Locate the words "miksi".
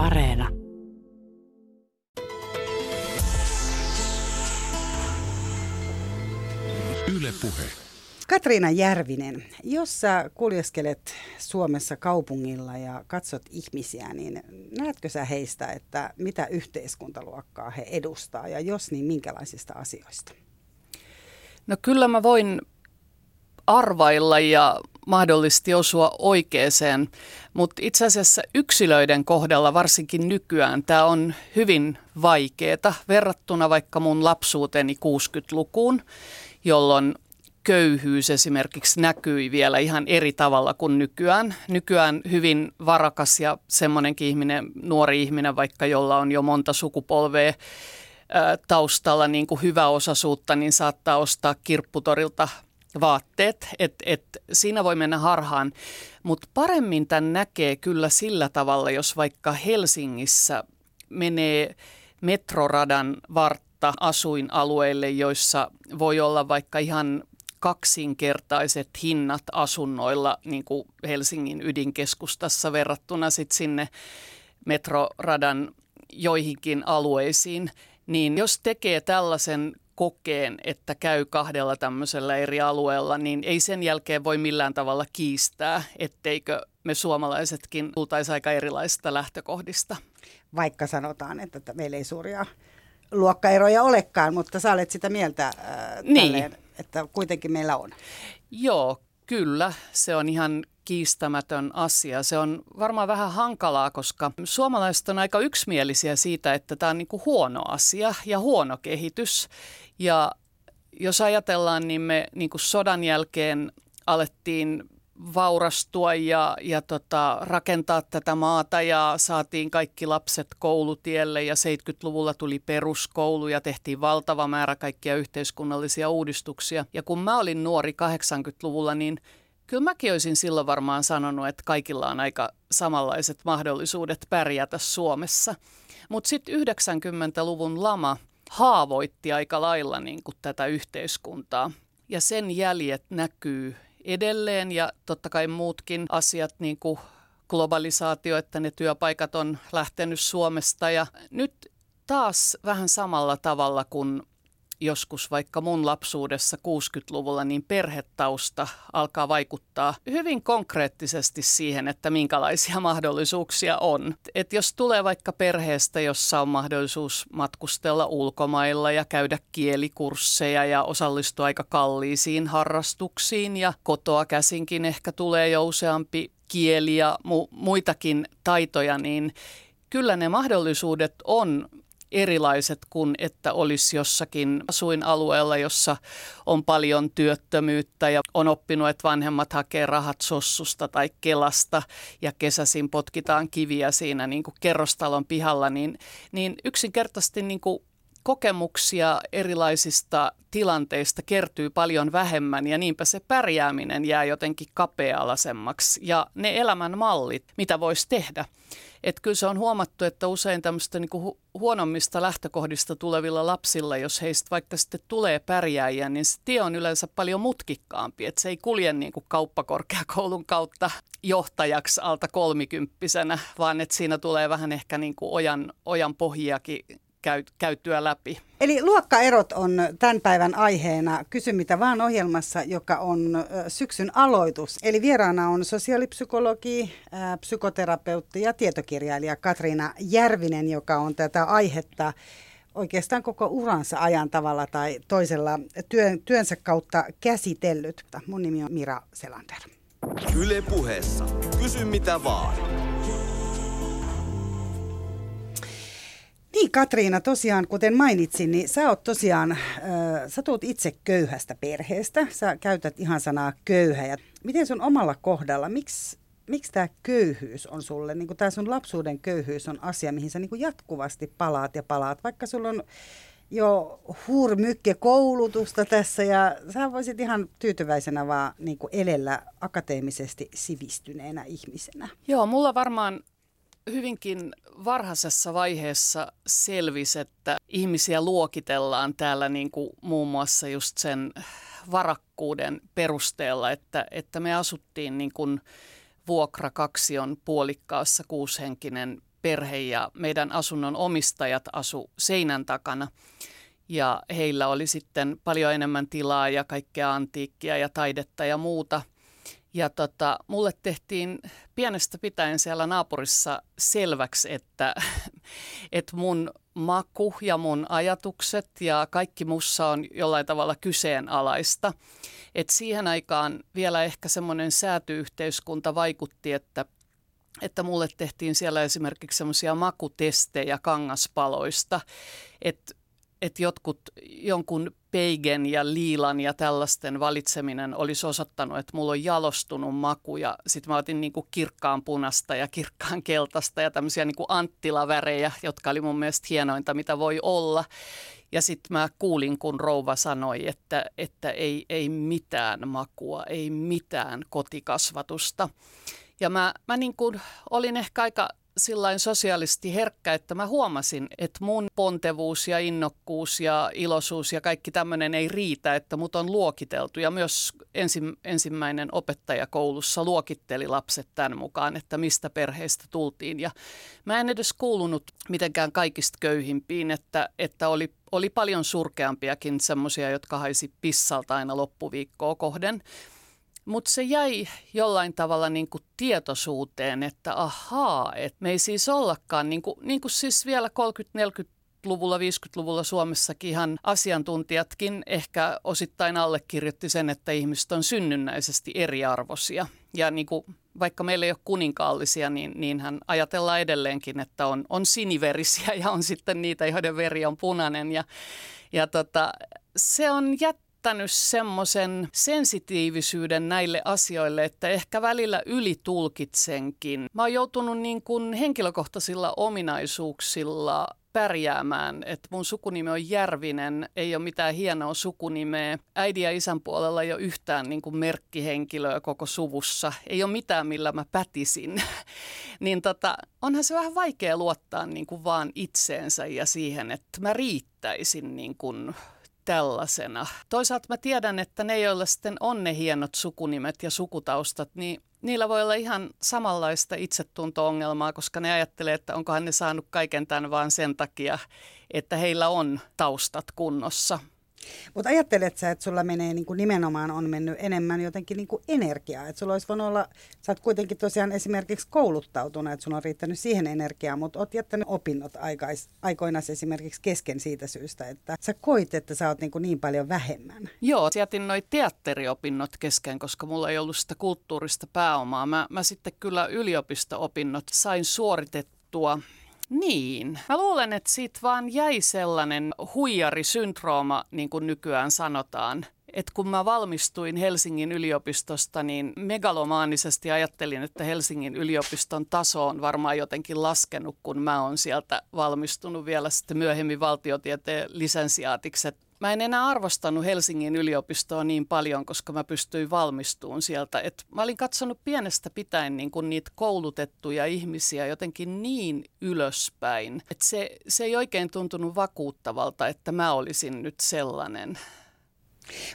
265.68-266.20, 266.50-266.72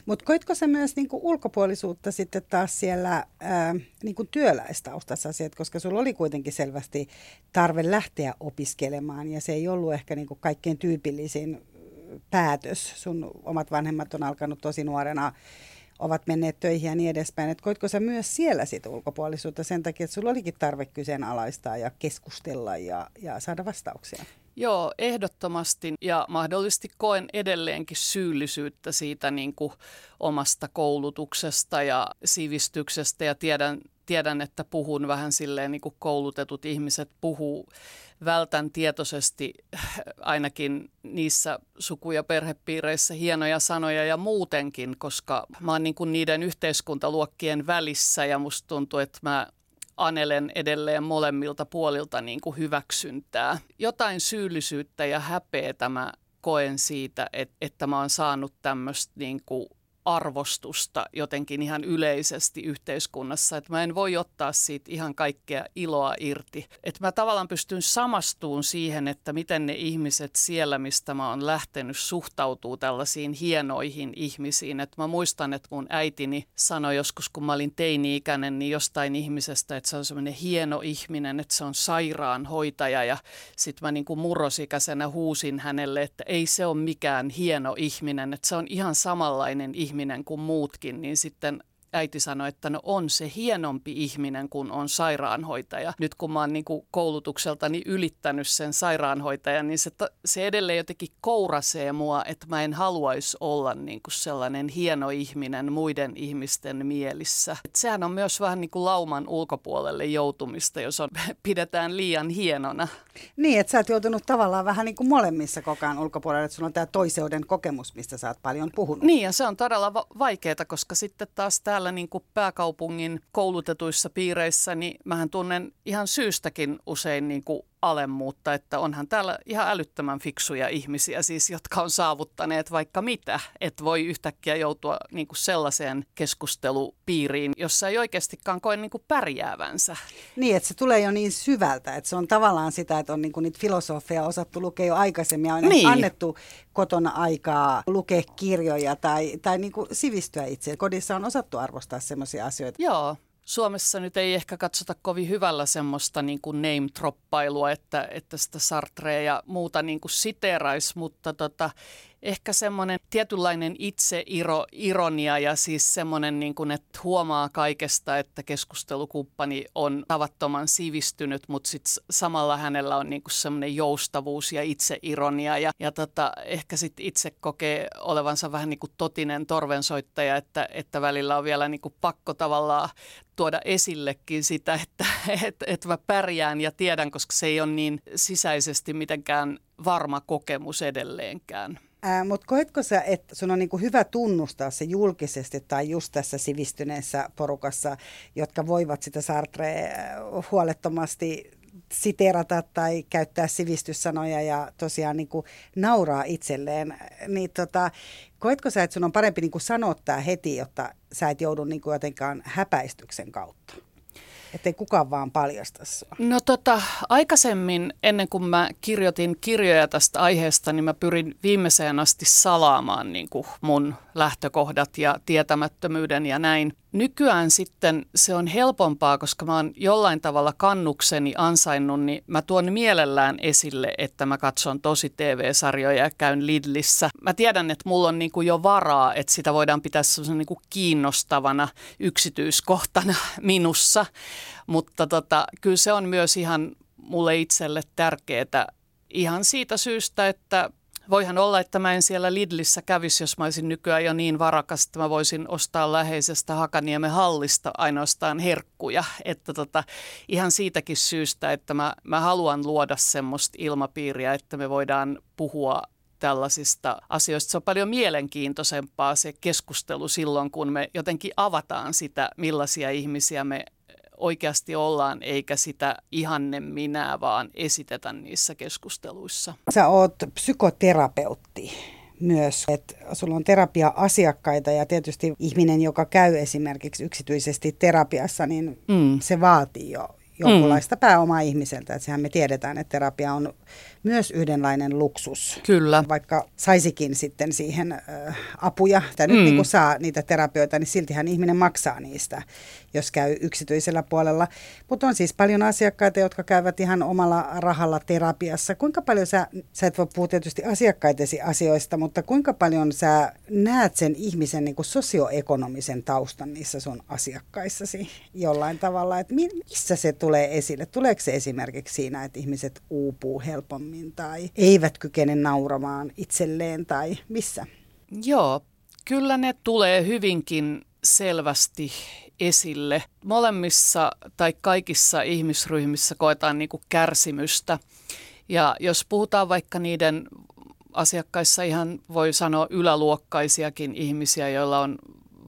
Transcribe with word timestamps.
Mutta 0.06 0.24
koitko 0.24 0.54
sä 0.54 0.66
myös 0.66 0.96
niinku 0.96 1.20
ulkopuolisuutta 1.22 2.12
sitten 2.12 2.42
taas 2.48 2.80
siellä 2.80 3.26
ää, 3.40 3.74
niinku 4.02 4.24
työläistaustassa, 4.24 5.28
koska 5.56 5.78
sulla 5.78 6.00
oli 6.00 6.14
kuitenkin 6.14 6.52
selvästi 6.52 7.08
tarve 7.52 7.90
lähteä 7.90 8.34
opiskelemaan 8.40 9.28
ja 9.28 9.40
se 9.40 9.52
ei 9.52 9.68
ollut 9.68 9.92
ehkä 9.92 10.16
niinku 10.16 10.34
kaikkein 10.34 10.78
tyypillisin 10.78 11.62
päätös. 12.30 12.92
Sun 13.02 13.30
omat 13.42 13.70
vanhemmat 13.70 14.14
on 14.14 14.22
alkanut 14.22 14.58
tosi 14.62 14.84
nuorena, 14.84 15.32
ovat 15.98 16.26
menneet 16.26 16.60
töihin 16.60 16.88
ja 16.88 16.94
niin 16.94 17.10
edespäin. 17.10 17.50
Et 17.50 17.60
koitko 17.60 17.88
sä 17.88 18.00
myös 18.00 18.36
siellä 18.36 18.64
sit 18.64 18.86
ulkopuolisuutta 18.86 19.64
sen 19.64 19.82
takia, 19.82 20.04
että 20.04 20.14
sulla 20.14 20.30
olikin 20.30 20.54
tarve 20.58 20.86
kyseenalaistaa 20.86 21.76
ja 21.76 21.90
keskustella 21.98 22.76
ja, 22.76 23.10
ja 23.22 23.40
saada 23.40 23.64
vastauksia? 23.64 24.24
Joo, 24.56 24.92
ehdottomasti 24.98 25.94
ja 26.00 26.26
mahdollisesti 26.28 26.88
koen 26.98 27.28
edelleenkin 27.32 27.96
syyllisyyttä 27.96 28.92
siitä 28.92 29.30
niin 29.30 29.54
kuin 29.54 29.72
omasta 30.20 30.68
koulutuksesta 30.68 31.82
ja 31.82 32.06
sivistyksestä 32.24 33.24
ja 33.24 33.34
tiedän, 33.34 33.80
tiedän, 34.06 34.40
että 34.40 34.64
puhun 34.64 35.08
vähän 35.08 35.32
silleen 35.32 35.70
niin 35.70 35.80
kuin 35.80 35.94
koulutetut 35.98 36.64
ihmiset 36.64 37.10
puhuu 37.20 37.68
vältän 38.24 38.70
tietoisesti 38.70 39.54
ainakin 40.20 40.90
niissä 41.02 41.58
suku- 41.78 42.12
ja 42.12 42.24
perhepiireissä 42.24 43.14
hienoja 43.14 43.60
sanoja 43.60 44.04
ja 44.04 44.16
muutenkin, 44.16 44.94
koska 44.98 45.46
mä 45.60 45.72
oon 45.72 45.82
niin 45.82 45.94
kuin 45.94 46.12
niiden 46.12 46.42
yhteiskuntaluokkien 46.42 47.66
välissä 47.66 48.24
ja 48.24 48.38
musta 48.38 48.68
tuntuu, 48.68 48.98
että 48.98 49.18
mä 49.22 49.46
anelen 49.96 50.52
edelleen 50.54 51.02
molemmilta 51.02 51.66
puolilta 51.66 52.20
niin 52.20 52.40
kuin 52.40 52.56
hyväksyntää. 52.56 53.58
Jotain 53.78 54.20
syyllisyyttä 54.20 55.06
ja 55.06 55.20
häpeätä 55.20 55.88
mä 55.88 56.12
koen 56.40 56.78
siitä, 56.78 57.26
että, 57.32 57.54
että 57.60 57.86
mä 57.86 57.98
oon 57.98 58.10
saanut 58.10 58.54
tämmöistä 58.62 59.12
niin 59.16 59.40
kuin 59.46 59.66
arvostusta 60.06 61.06
jotenkin 61.12 61.62
ihan 61.62 61.84
yleisesti 61.84 62.60
yhteiskunnassa, 62.60 63.56
että 63.56 63.72
mä 63.72 63.84
en 63.84 63.94
voi 63.94 64.16
ottaa 64.16 64.52
siitä 64.52 64.90
ihan 64.92 65.14
kaikkea 65.14 65.64
iloa 65.76 66.14
irti. 66.20 66.66
Että 66.84 67.00
mä 67.00 67.12
tavallaan 67.12 67.48
pystyn 67.48 67.82
samastuun 67.82 68.64
siihen, 68.64 69.08
että 69.08 69.32
miten 69.32 69.66
ne 69.66 69.72
ihmiset 69.72 70.30
siellä, 70.36 70.78
mistä 70.78 71.14
mä 71.14 71.30
oon 71.30 71.46
lähtenyt, 71.46 71.96
suhtautuu 71.98 72.76
tällaisiin 72.76 73.32
hienoihin 73.32 74.12
ihmisiin. 74.16 74.80
Että 74.80 75.02
mä 75.02 75.06
muistan, 75.06 75.52
että 75.52 75.68
mun 75.70 75.86
äitini 75.88 76.48
sanoi 76.56 76.96
joskus, 76.96 77.28
kun 77.28 77.44
mä 77.44 77.52
olin 77.52 77.74
teini-ikäinen, 77.76 78.58
niin 78.58 78.70
jostain 78.70 79.16
ihmisestä, 79.16 79.76
että 79.76 79.90
se 79.90 79.96
on 79.96 80.04
semmoinen 80.04 80.32
hieno 80.32 80.80
ihminen, 80.80 81.40
että 81.40 81.54
se 81.54 81.64
on 81.64 81.74
sairaanhoitaja 81.74 83.04
ja 83.04 83.16
sitten 83.56 83.86
mä 83.86 83.92
niin 83.92 84.04
kuin 84.04 84.18
murrosikäisenä 84.18 85.08
huusin 85.08 85.60
hänelle, 85.60 86.02
että 86.02 86.24
ei 86.26 86.46
se 86.46 86.66
ole 86.66 86.76
mikään 86.76 87.30
hieno 87.30 87.74
ihminen, 87.78 88.32
että 88.32 88.48
se 88.48 88.56
on 88.56 88.66
ihan 88.68 88.94
samanlainen 88.94 89.74
ihminen 89.74 89.95
kuin 90.24 90.40
muutkin, 90.40 91.00
niin 91.00 91.16
sitten 91.16 91.60
äiti 91.96 92.20
sanoi, 92.20 92.48
että 92.48 92.70
no 92.70 92.80
on 92.82 93.10
se 93.10 93.32
hienompi 93.36 93.92
ihminen 93.92 94.48
kuin 94.48 94.72
on 94.72 94.88
sairaanhoitaja. 94.88 95.92
Nyt 95.98 96.14
kun 96.14 96.32
mä 96.32 96.40
oon 96.40 96.52
niin 96.52 96.64
kuin 96.64 96.86
koulutukseltani 96.90 97.82
ylittänyt 97.86 98.48
sen 98.48 98.72
sairaanhoitajan, 98.72 99.68
niin 99.68 99.78
se, 99.78 99.90
se 100.24 100.46
edelleen 100.46 100.76
jotenkin 100.76 101.08
kourasee 101.20 101.92
mua, 101.92 102.24
että 102.24 102.46
mä 102.46 102.62
en 102.62 102.72
haluaisi 102.72 103.36
olla 103.40 103.74
niin 103.74 104.00
kuin 104.02 104.14
sellainen 104.14 104.68
hieno 104.68 105.10
ihminen 105.10 105.72
muiden 105.72 106.12
ihmisten 106.16 106.86
mielissä. 106.86 107.56
Et 107.64 107.76
sehän 107.76 108.02
on 108.02 108.10
myös 108.10 108.40
vähän 108.40 108.60
niin 108.60 108.70
kuin 108.70 108.84
lauman 108.84 109.28
ulkopuolelle 109.28 110.04
joutumista, 110.04 110.80
jos 110.80 111.00
on, 111.00 111.08
pidetään 111.42 111.96
liian 111.96 112.28
hienona. 112.28 112.88
Niin, 113.36 113.60
että 113.60 113.70
sä 113.70 113.78
oot 113.78 113.88
joutunut 113.88 114.22
tavallaan 114.26 114.64
vähän 114.64 114.86
niin 114.86 114.96
kuin 114.96 115.08
molemmissa 115.08 115.62
koko 115.62 115.86
ajan 115.86 115.98
ulkopuolelle, 115.98 116.44
että 116.44 116.54
sulla 116.54 116.66
on 116.66 116.72
tämä 116.72 116.86
toiseuden 116.86 117.46
kokemus, 117.46 117.94
mistä 117.94 118.16
sä 118.16 118.28
oot 118.28 118.42
paljon 118.42 118.70
puhunut. 118.74 119.04
Niin, 119.04 119.22
ja 119.22 119.32
se 119.32 119.46
on 119.46 119.56
todella 119.56 119.94
va- 119.94 120.06
vaikeaa, 120.18 120.64
koska 120.66 120.94
sitten 120.94 121.28
taas 121.34 121.60
täällä 121.60 121.85
täällä 121.86 121.94
niin 121.94 122.08
kuin 122.08 122.24
pääkaupungin 122.34 123.20
koulutetuissa 123.32 124.10
piireissä, 124.10 124.74
niin 124.74 124.96
mähän 125.04 125.30
tunnen 125.30 125.72
ihan 125.84 126.06
syystäkin 126.06 126.78
usein 126.86 127.28
niin 127.28 127.44
kuin 127.44 127.62
alemmuutta, 127.82 128.54
että 128.54 128.78
onhan 128.78 129.08
täällä 129.08 129.38
ihan 129.46 129.68
älyttömän 129.68 130.18
fiksuja 130.18 130.68
ihmisiä 130.68 131.22
siis, 131.22 131.50
jotka 131.50 131.82
on 131.82 131.90
saavuttaneet 131.90 132.70
vaikka 132.70 133.02
mitä, 133.02 133.40
että 133.60 133.84
voi 133.84 134.06
yhtäkkiä 134.06 134.56
joutua 134.56 134.96
niin 135.12 135.26
kuin 135.26 135.36
sellaiseen 135.38 136.06
keskustelupiiriin, 136.14 137.52
jossa 137.56 137.88
ei 137.88 137.98
oikeastikaan 137.98 138.60
koe 138.60 138.76
niin 138.76 138.90
kuin 138.90 139.04
pärjäävänsä. 139.08 139.96
Niin, 140.36 140.56
että 140.56 140.68
se 140.68 140.74
tulee 140.74 141.00
jo 141.00 141.10
niin 141.10 141.32
syvältä, 141.32 141.96
että 141.96 142.10
se 142.10 142.16
on 142.16 142.28
tavallaan 142.28 142.72
sitä, 142.72 142.98
että 142.98 143.12
on 143.12 143.22
niin 143.22 143.32
kuin 143.32 143.44
niitä 143.44 143.58
filosofia 143.60 144.24
osattu 144.24 144.60
lukea 144.60 144.86
jo 144.86 144.94
aikaisemmin 144.94 145.48
ja 145.48 145.54
on 145.54 145.62
niin. 145.62 145.88
annettu 145.88 146.36
kotona 146.72 147.10
aikaa 147.10 147.82
lukea 147.86 148.22
kirjoja 148.36 148.96
tai, 148.96 149.38
tai 149.42 149.58
niin 149.58 149.72
kuin 149.72 149.86
sivistyä 149.92 150.44
itse. 150.44 150.76
Kodissa 150.76 151.16
on 151.16 151.24
osattu 151.24 151.58
arvostaa 151.58 152.00
sellaisia 152.00 152.46
asioita. 152.46 152.82
Joo, 152.82 153.16
Suomessa 153.46 154.00
nyt 154.00 154.16
ei 154.16 154.34
ehkä 154.34 154.56
katsota 154.56 154.94
kovin 155.02 155.28
hyvällä 155.28 155.66
semmoista 155.66 156.22
niin 156.22 156.40
kuin 156.40 156.62
name-troppailua, 156.62 157.70
että, 157.70 158.08
että 158.10 158.36
sitä 158.36 158.58
Sartrea 158.58 159.20
ja 159.20 159.42
muuta 159.46 159.82
niin 159.82 160.00
kuin 160.00 160.10
siteraisi, 160.10 160.98
mutta 160.98 161.32
tota, 161.32 161.70
ehkä 162.22 162.52
semmoinen 162.52 162.98
tietynlainen 163.10 163.76
itseironia 163.78 165.38
ja 165.38 165.56
siis 165.56 165.94
semmoinen, 165.94 166.40
niin 166.40 166.54
kuin, 166.54 166.70
että 166.70 167.00
huomaa 167.04 167.48
kaikesta, 167.48 168.18
että 168.18 168.42
keskustelukumppani 168.42 169.64
on 169.74 170.04
tavattoman 170.08 170.68
sivistynyt, 170.68 171.42
mutta 171.48 171.70
sitten 171.70 171.92
samalla 172.10 172.56
hänellä 172.56 172.96
on 172.96 173.10
niin 173.10 173.22
kuin 173.22 173.32
semmoinen 173.32 173.76
joustavuus 173.76 174.52
ja 174.52 174.62
itseironia 174.62 175.58
ja, 175.58 175.70
ja 175.80 175.92
tota, 175.92 176.32
ehkä 176.44 176.76
sitten 176.76 177.06
itse 177.06 177.30
kokee 177.30 177.88
olevansa 178.00 178.52
vähän 178.52 178.70
niin 178.70 178.78
kuin 178.78 178.92
totinen 178.96 179.46
torvensoittaja, 179.46 180.36
että, 180.36 180.68
että 180.70 181.00
välillä 181.00 181.38
on 181.38 181.44
vielä 181.44 181.68
niin 181.68 181.80
kuin 181.80 181.94
pakko 182.00 182.34
tavallaan 182.34 182.88
tuoda 183.36 183.60
esillekin 183.64 184.44
sitä, 184.44 184.74
että, 184.74 185.06
että, 185.42 185.64
että 185.68 185.88
mä 185.88 185.98
pärjään 186.06 186.60
ja 186.60 186.72
tiedän, 186.72 187.10
koska 187.10 187.32
se 187.32 187.46
ei 187.46 187.60
ole 187.60 187.72
niin 187.72 188.02
sisäisesti 188.14 188.94
mitenkään 188.94 189.58
varma 189.84 190.20
kokemus 190.20 190.82
edelleenkään. 190.82 191.78
Mutta 192.28 192.46
koetko 192.46 192.82
sä, 192.82 193.00
että 193.00 193.34
sun 193.34 193.50
on 193.50 193.58
niinku 193.58 193.78
hyvä 193.78 194.04
tunnustaa 194.04 194.70
se 194.70 194.84
julkisesti 194.84 195.60
tai 195.60 195.88
just 195.88 196.12
tässä 196.12 196.38
sivistyneessä 196.38 197.30
porukassa, 197.36 197.96
jotka 198.34 198.66
voivat 198.66 199.02
sitä 199.02 199.20
Sartrea 199.20 199.88
huolettomasti 200.50 201.50
siterata 201.92 202.62
tai 202.74 203.02
käyttää 203.10 203.46
sivistyssanoja 203.46 204.42
ja 204.42 204.72
tosiaan 204.78 205.16
niin 205.16 205.28
kuin 205.28 205.46
nauraa 205.76 206.22
itselleen, 206.24 206.98
niin 207.28 207.50
tota, 207.50 207.90
koetko 208.38 208.70
sä, 208.70 208.82
että 208.82 208.94
sun 208.94 209.04
on 209.04 209.12
parempi 209.12 209.40
niin 209.40 209.50
kuin 209.50 209.62
sanoa 209.62 209.94
tämä 210.04 210.20
heti, 210.20 210.56
jotta 210.56 210.94
sä 211.12 211.30
et 211.30 211.40
joudu 211.40 211.64
niin 211.64 211.80
kuin 211.80 211.92
jotenkaan 211.92 212.42
häpäistyksen 212.44 213.32
kautta? 213.32 213.85
Ettei 214.56 214.72
kukaan 214.72 215.10
vaan 215.10 215.30
paljasta 215.30 215.84
sua. 215.84 216.08
No 216.18 216.40
tota, 216.40 216.82
aikaisemmin, 217.08 217.94
ennen 218.02 218.28
kuin 218.28 218.44
mä 218.44 218.70
kirjoitin 218.80 219.36
kirjoja 219.40 219.88
tästä 219.88 220.20
aiheesta, 220.20 220.72
niin 220.72 220.84
mä 220.84 220.94
pyrin 220.94 221.36
viimeiseen 221.42 221.98
asti 221.98 222.24
salaamaan 222.24 223.12
niin 223.12 223.28
kuin 223.30 223.46
mun 223.60 223.94
lähtökohdat 224.14 224.98
ja 224.98 225.16
tietämättömyyden 225.26 226.26
ja 226.26 226.38
näin. 226.38 226.72
Nykyään 226.92 227.50
sitten 227.50 228.06
se 228.14 228.34
on 228.34 228.46
helpompaa, 228.46 229.18
koska 229.18 229.46
mä 229.46 229.56
oon 229.56 229.72
jollain 229.76 230.20
tavalla 230.20 230.52
kannukseni 230.56 231.34
ansainnut, 231.36 232.00
niin 232.00 232.24
mä 232.26 232.42
tuon 232.42 232.72
mielellään 232.72 233.36
esille, 233.40 233.94
että 233.98 234.26
mä 234.26 234.38
katson 234.38 234.80
tosi 234.80 235.10
TV-sarjoja 235.16 236.04
ja 236.04 236.10
käyn 236.18 236.46
Lidlissä. 236.46 237.10
Mä 237.22 237.34
tiedän, 237.34 237.70
että 237.70 237.88
mulla 237.88 238.08
on 238.08 238.18
niin 238.18 238.30
kuin 238.30 238.46
jo 238.46 238.62
varaa, 238.62 239.14
että 239.14 239.32
sitä 239.32 239.52
voidaan 239.54 239.82
pitää 239.82 240.02
niin 240.34 240.46
kuin 240.46 240.60
kiinnostavana 240.70 241.68
yksityiskohtana 242.00 243.14
minussa, 243.42 244.06
mutta 244.66 245.06
tota, 245.06 245.46
kyllä 245.60 245.76
se 245.76 245.92
on 245.92 246.04
myös 246.04 246.36
ihan 246.36 246.76
mulle 246.96 247.36
itselle 247.36 247.80
tärkeää 247.96 248.66
ihan 249.10 249.44
siitä 249.44 249.76
syystä, 249.76 250.28
että 250.28 250.70
Voihan 251.10 251.38
olla, 251.38 251.60
että 251.60 251.78
mä 251.78 251.94
en 251.94 252.02
siellä 252.02 252.34
Lidlissä 252.34 252.82
kävisi, 252.82 253.22
jos 253.22 253.38
mä 253.38 253.44
olisin 253.44 253.68
nykyään 253.68 254.04
jo 254.04 254.12
niin 254.12 254.38
varakas, 254.38 254.86
että 254.86 254.98
mä 254.98 255.10
voisin 255.10 255.48
ostaa 255.48 255.92
läheisestä 255.92 256.54
Hakaniemen 256.54 257.10
hallista 257.10 257.70
ainoastaan 257.78 258.38
herkkuja. 258.38 259.04
Että 259.24 259.54
tota, 259.54 259.84
ihan 260.28 260.50
siitäkin 260.50 260.96
syystä, 260.96 261.52
että 261.52 261.74
mä, 261.74 261.94
mä 262.04 262.20
haluan 262.20 262.66
luoda 262.66 262.96
semmoista 262.96 263.56
ilmapiiriä, 263.58 264.34
että 264.34 264.56
me 264.56 264.70
voidaan 264.70 265.18
puhua 265.36 265.82
tällaisista 266.18 266.96
asioista. 267.08 267.50
Se 267.50 267.56
on 267.56 267.62
paljon 267.62 267.88
mielenkiintoisempaa 267.88 269.14
se 269.14 269.32
keskustelu 269.40 270.08
silloin, 270.08 270.50
kun 270.50 270.72
me 270.72 270.90
jotenkin 270.94 271.30
avataan 271.36 271.94
sitä, 271.94 272.30
millaisia 272.36 272.90
ihmisiä 272.90 273.44
me 273.44 273.64
oikeasti 274.16 274.74
ollaan, 274.74 275.22
eikä 275.22 275.56
sitä 275.56 275.96
ihanne 276.12 276.60
minä, 276.60 277.18
vaan 277.20 277.50
esitetä 277.54 278.12
niissä 278.12 278.54
keskusteluissa. 278.54 279.54
Sä 279.70 279.88
oot 279.88 280.14
psykoterapeutti 280.34 281.72
myös, 282.20 282.64
että 282.68 282.94
sulla 283.12 283.36
on 283.36 283.44
terapia-asiakkaita 283.44 284.70
ja 284.70 284.86
tietysti 284.86 285.34
ihminen, 285.38 285.82
joka 285.82 286.04
käy 286.04 286.36
esimerkiksi 286.36 287.04
yksityisesti 287.04 287.72
terapiassa, 287.72 288.46
niin 288.46 288.78
mm. 288.88 289.20
se 289.20 289.40
vaatii 289.40 289.90
jo 289.90 290.08
jonkunlaista 290.38 290.96
mm. 290.96 291.00
pääomaa 291.00 291.40
ihmiseltä. 291.40 291.94
Että 291.94 292.04
sehän 292.04 292.20
me 292.20 292.28
tiedetään, 292.28 292.78
että 292.78 292.90
terapia 292.90 293.32
on 293.32 293.54
myös 294.02 294.30
yhdenlainen 294.30 294.98
luksus. 294.98 295.60
Kyllä. 295.66 296.04
Vaikka 296.08 296.48
saisikin 296.56 297.14
sitten 297.14 297.52
siihen 297.52 297.92
äh, 297.92 298.02
apuja, 298.58 299.02
tai 299.16 299.26
nyt 299.26 299.38
mm. 299.38 299.44
niin 299.44 299.64
saa 299.64 299.98
niitä 299.98 300.22
terapioita, 300.22 300.78
niin 300.78 300.86
siltihän 300.86 301.28
ihminen 301.28 301.56
maksaa 301.56 302.00
niistä, 302.00 302.42
jos 302.94 303.10
käy 303.10 303.36
yksityisellä 303.40 304.02
puolella. 304.02 304.48
Mutta 304.90 305.06
on 305.06 305.14
siis 305.14 305.34
paljon 305.34 305.62
asiakkaita, 305.62 306.20
jotka 306.20 306.42
käyvät 306.42 306.80
ihan 306.80 307.02
omalla 307.02 307.46
rahalla 307.56 308.00
terapiassa. 308.00 308.74
Kuinka 308.74 309.02
paljon 309.02 309.26
sä, 309.26 309.46
sä 309.72 309.86
et 309.86 309.98
voi 309.98 310.06
puhua 310.14 310.28
tietysti 310.28 310.64
asiakkaitesi 310.64 311.40
asioista, 311.40 311.96
mutta 311.96 312.22
kuinka 312.22 312.54
paljon 312.54 312.92
sä 312.92 313.32
näet 313.50 313.96
sen 313.96 314.14
ihmisen 314.16 314.64
niin 314.64 314.74
kuin 314.74 314.86
sosioekonomisen 314.86 316.02
taustan 316.02 316.54
niissä 316.54 316.80
sun 316.80 317.02
asiakkaissasi 317.08 318.08
jollain 318.34 318.78
tavalla, 318.78 319.20
että 319.20 319.34
missä 319.34 319.96
se 319.96 320.12
tulee 320.12 320.58
esille? 320.58 320.86
Tuleeko 320.86 321.20
se 321.20 321.34
esimerkiksi 321.34 321.94
siinä, 321.94 322.24
että 322.24 322.38
ihmiset 322.40 322.82
uupuu 322.90 323.42
helpommin? 323.46 323.95
Helpommin 323.96 324.12
tai 324.12 324.50
eivät 324.56 324.98
kykene 324.98 325.34
nauramaan 325.34 326.12
itselleen 326.16 326.86
tai 326.86 327.16
missä? 327.28 327.66
Joo, 328.24 328.60
kyllä 329.04 329.36
ne 329.36 329.54
tulee 329.64 330.06
hyvinkin 330.06 330.84
selvästi 331.04 331.92
esille. 332.40 333.02
Molemmissa 333.24 334.10
tai 334.36 334.54
kaikissa 334.60 335.22
ihmisryhmissä 335.22 336.14
koetaan 336.18 336.58
niin 336.58 336.68
kuin 336.68 336.82
kärsimystä. 336.88 337.78
Ja 338.48 338.76
jos 338.80 339.04
puhutaan 339.08 339.48
vaikka 339.48 339.78
niiden 339.78 340.28
asiakkaissa 340.92 341.62
ihan 341.62 341.98
voi 342.12 342.32
sanoa 342.32 342.66
yläluokkaisiakin 342.70 343.94
ihmisiä, 343.94 344.48
joilla 344.48 344.80
on 344.80 344.98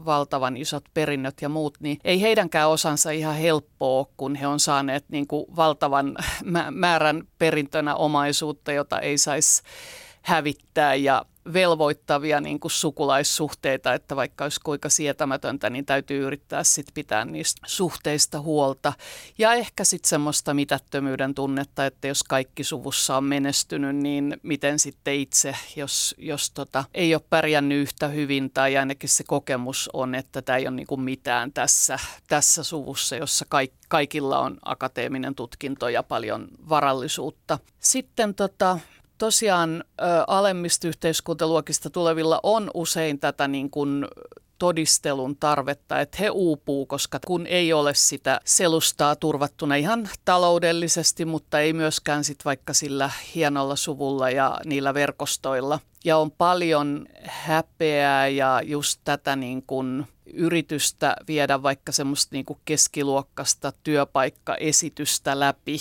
valtavan 0.05 0.57
isot 0.57 0.85
perinnöt 0.95 1.35
ja 1.43 1.49
muut, 1.49 1.81
niin 1.81 1.99
ei 2.05 2.21
heidänkään 2.21 2.69
osansa 2.69 3.11
ihan 3.11 3.35
helppoa, 3.35 4.07
kun 4.17 4.35
he 4.35 4.47
on 4.47 4.61
saaneet 4.61 5.05
niin 5.09 5.27
kuin 5.27 5.45
valtavan 5.57 6.17
määrän 6.71 7.23
perintönä 7.39 7.95
omaisuutta, 7.95 8.73
jota 8.73 9.01
ei 9.01 9.19
saisi 9.19 9.63
hävittää. 10.23 10.95
Ja 10.95 11.25
velvoittavia 11.53 12.41
niin 12.41 12.61
kuin 12.61 12.73
sukulaissuhteita, 12.73 13.95
että 13.95 14.17
vaikka 14.17 14.45
olisi 14.45 14.61
kuinka 14.65 14.89
sietämätöntä, 14.89 15.71
niin 15.71 15.87
täytyy 15.87 16.27
yrittää 16.27 16.65
sitten 16.65 16.95
pitää 16.95 17.25
niistä 17.25 17.61
suhteista 17.67 18.41
huolta. 18.41 18.93
Ja 19.39 19.53
ehkä 19.53 19.85
sitten 19.85 20.09
semmoista 20.09 20.55
mitättömyyden 20.55 21.35
tunnetta, 21.35 21.87
että 21.87 22.09
jos 22.09 22.23
kaikki 22.23 22.65
suvussa 22.65 23.17
on 23.17 23.25
menestynyt, 23.25 23.97
niin 23.97 24.37
miten 24.43 24.79
sitten 24.79 25.15
itse, 25.15 25.57
jos, 25.77 26.15
jos 26.19 26.51
tota, 26.51 26.85
ei 26.95 27.15
ole 27.15 27.23
pärjännyt 27.31 27.79
yhtä 27.79 28.09
hyvin 28.09 28.51
tai 28.51 28.77
ainakin 28.77 29.09
se 29.09 29.25
kokemus 29.25 29.91
on, 29.93 30.15
että 30.15 30.43
tämä 30.43 30.57
ei 30.57 30.67
ole 30.69 30.77
niin 30.77 30.87
kuin 30.87 31.01
mitään 31.01 31.53
tässä, 31.53 31.99
tässä 32.29 32.63
suvussa, 32.63 33.17
jossa 33.17 33.45
kaikki 33.49 33.79
kaikilla 33.89 34.39
on 34.39 34.59
akateeminen 34.65 35.35
tutkinto 35.35 35.89
ja 35.89 36.03
paljon 36.03 36.49
varallisuutta. 36.69 37.59
Sitten 37.79 38.35
tota, 38.35 38.79
tosiaan 39.19 39.85
alemmista 40.27 40.89
yhteiskuntaluokista 40.89 41.91
tulevilla 41.91 42.41
on 42.43 42.71
usein 42.75 43.19
tätä 43.19 43.49
niin 43.49 43.71
kuin 43.71 44.07
todistelun 44.59 45.37
tarvetta, 45.37 46.01
että 46.01 46.17
he 46.21 46.31
uupuu, 46.31 46.87
koska 46.87 47.19
kun 47.27 47.47
ei 47.47 47.73
ole 47.73 47.95
sitä 47.95 48.41
selustaa 48.45 49.17
turvattuna 49.17 49.75
ihan 49.75 50.09
taloudellisesti, 50.25 51.25
mutta 51.25 51.61
ei 51.61 51.73
myöskään 51.73 52.25
sit 52.25 52.45
vaikka 52.45 52.75
sillä 52.75 53.11
hienolla 53.35 53.77
suvulla 53.77 54.31
ja 54.31 54.61
niillä 54.65 54.95
verkostoilla. 54.95 55.81
Ja 56.05 56.19
on 56.19 56.31
paljon 56.31 57.07
häpeää 57.23 58.29
ja 58.29 58.61
just 58.65 59.01
tätä 59.05 59.37
niin 59.37 59.63
kuin 59.67 60.07
yritystä 60.35 61.17
viedä 61.29 61.63
vaikka 61.63 61.93
semmoista 61.93 62.35
niin 62.35 62.45
kuin 62.45 62.59
keskiluokkasta 62.65 63.73
työpaikkaesitystä 63.85 65.41
läpi. 65.41 65.79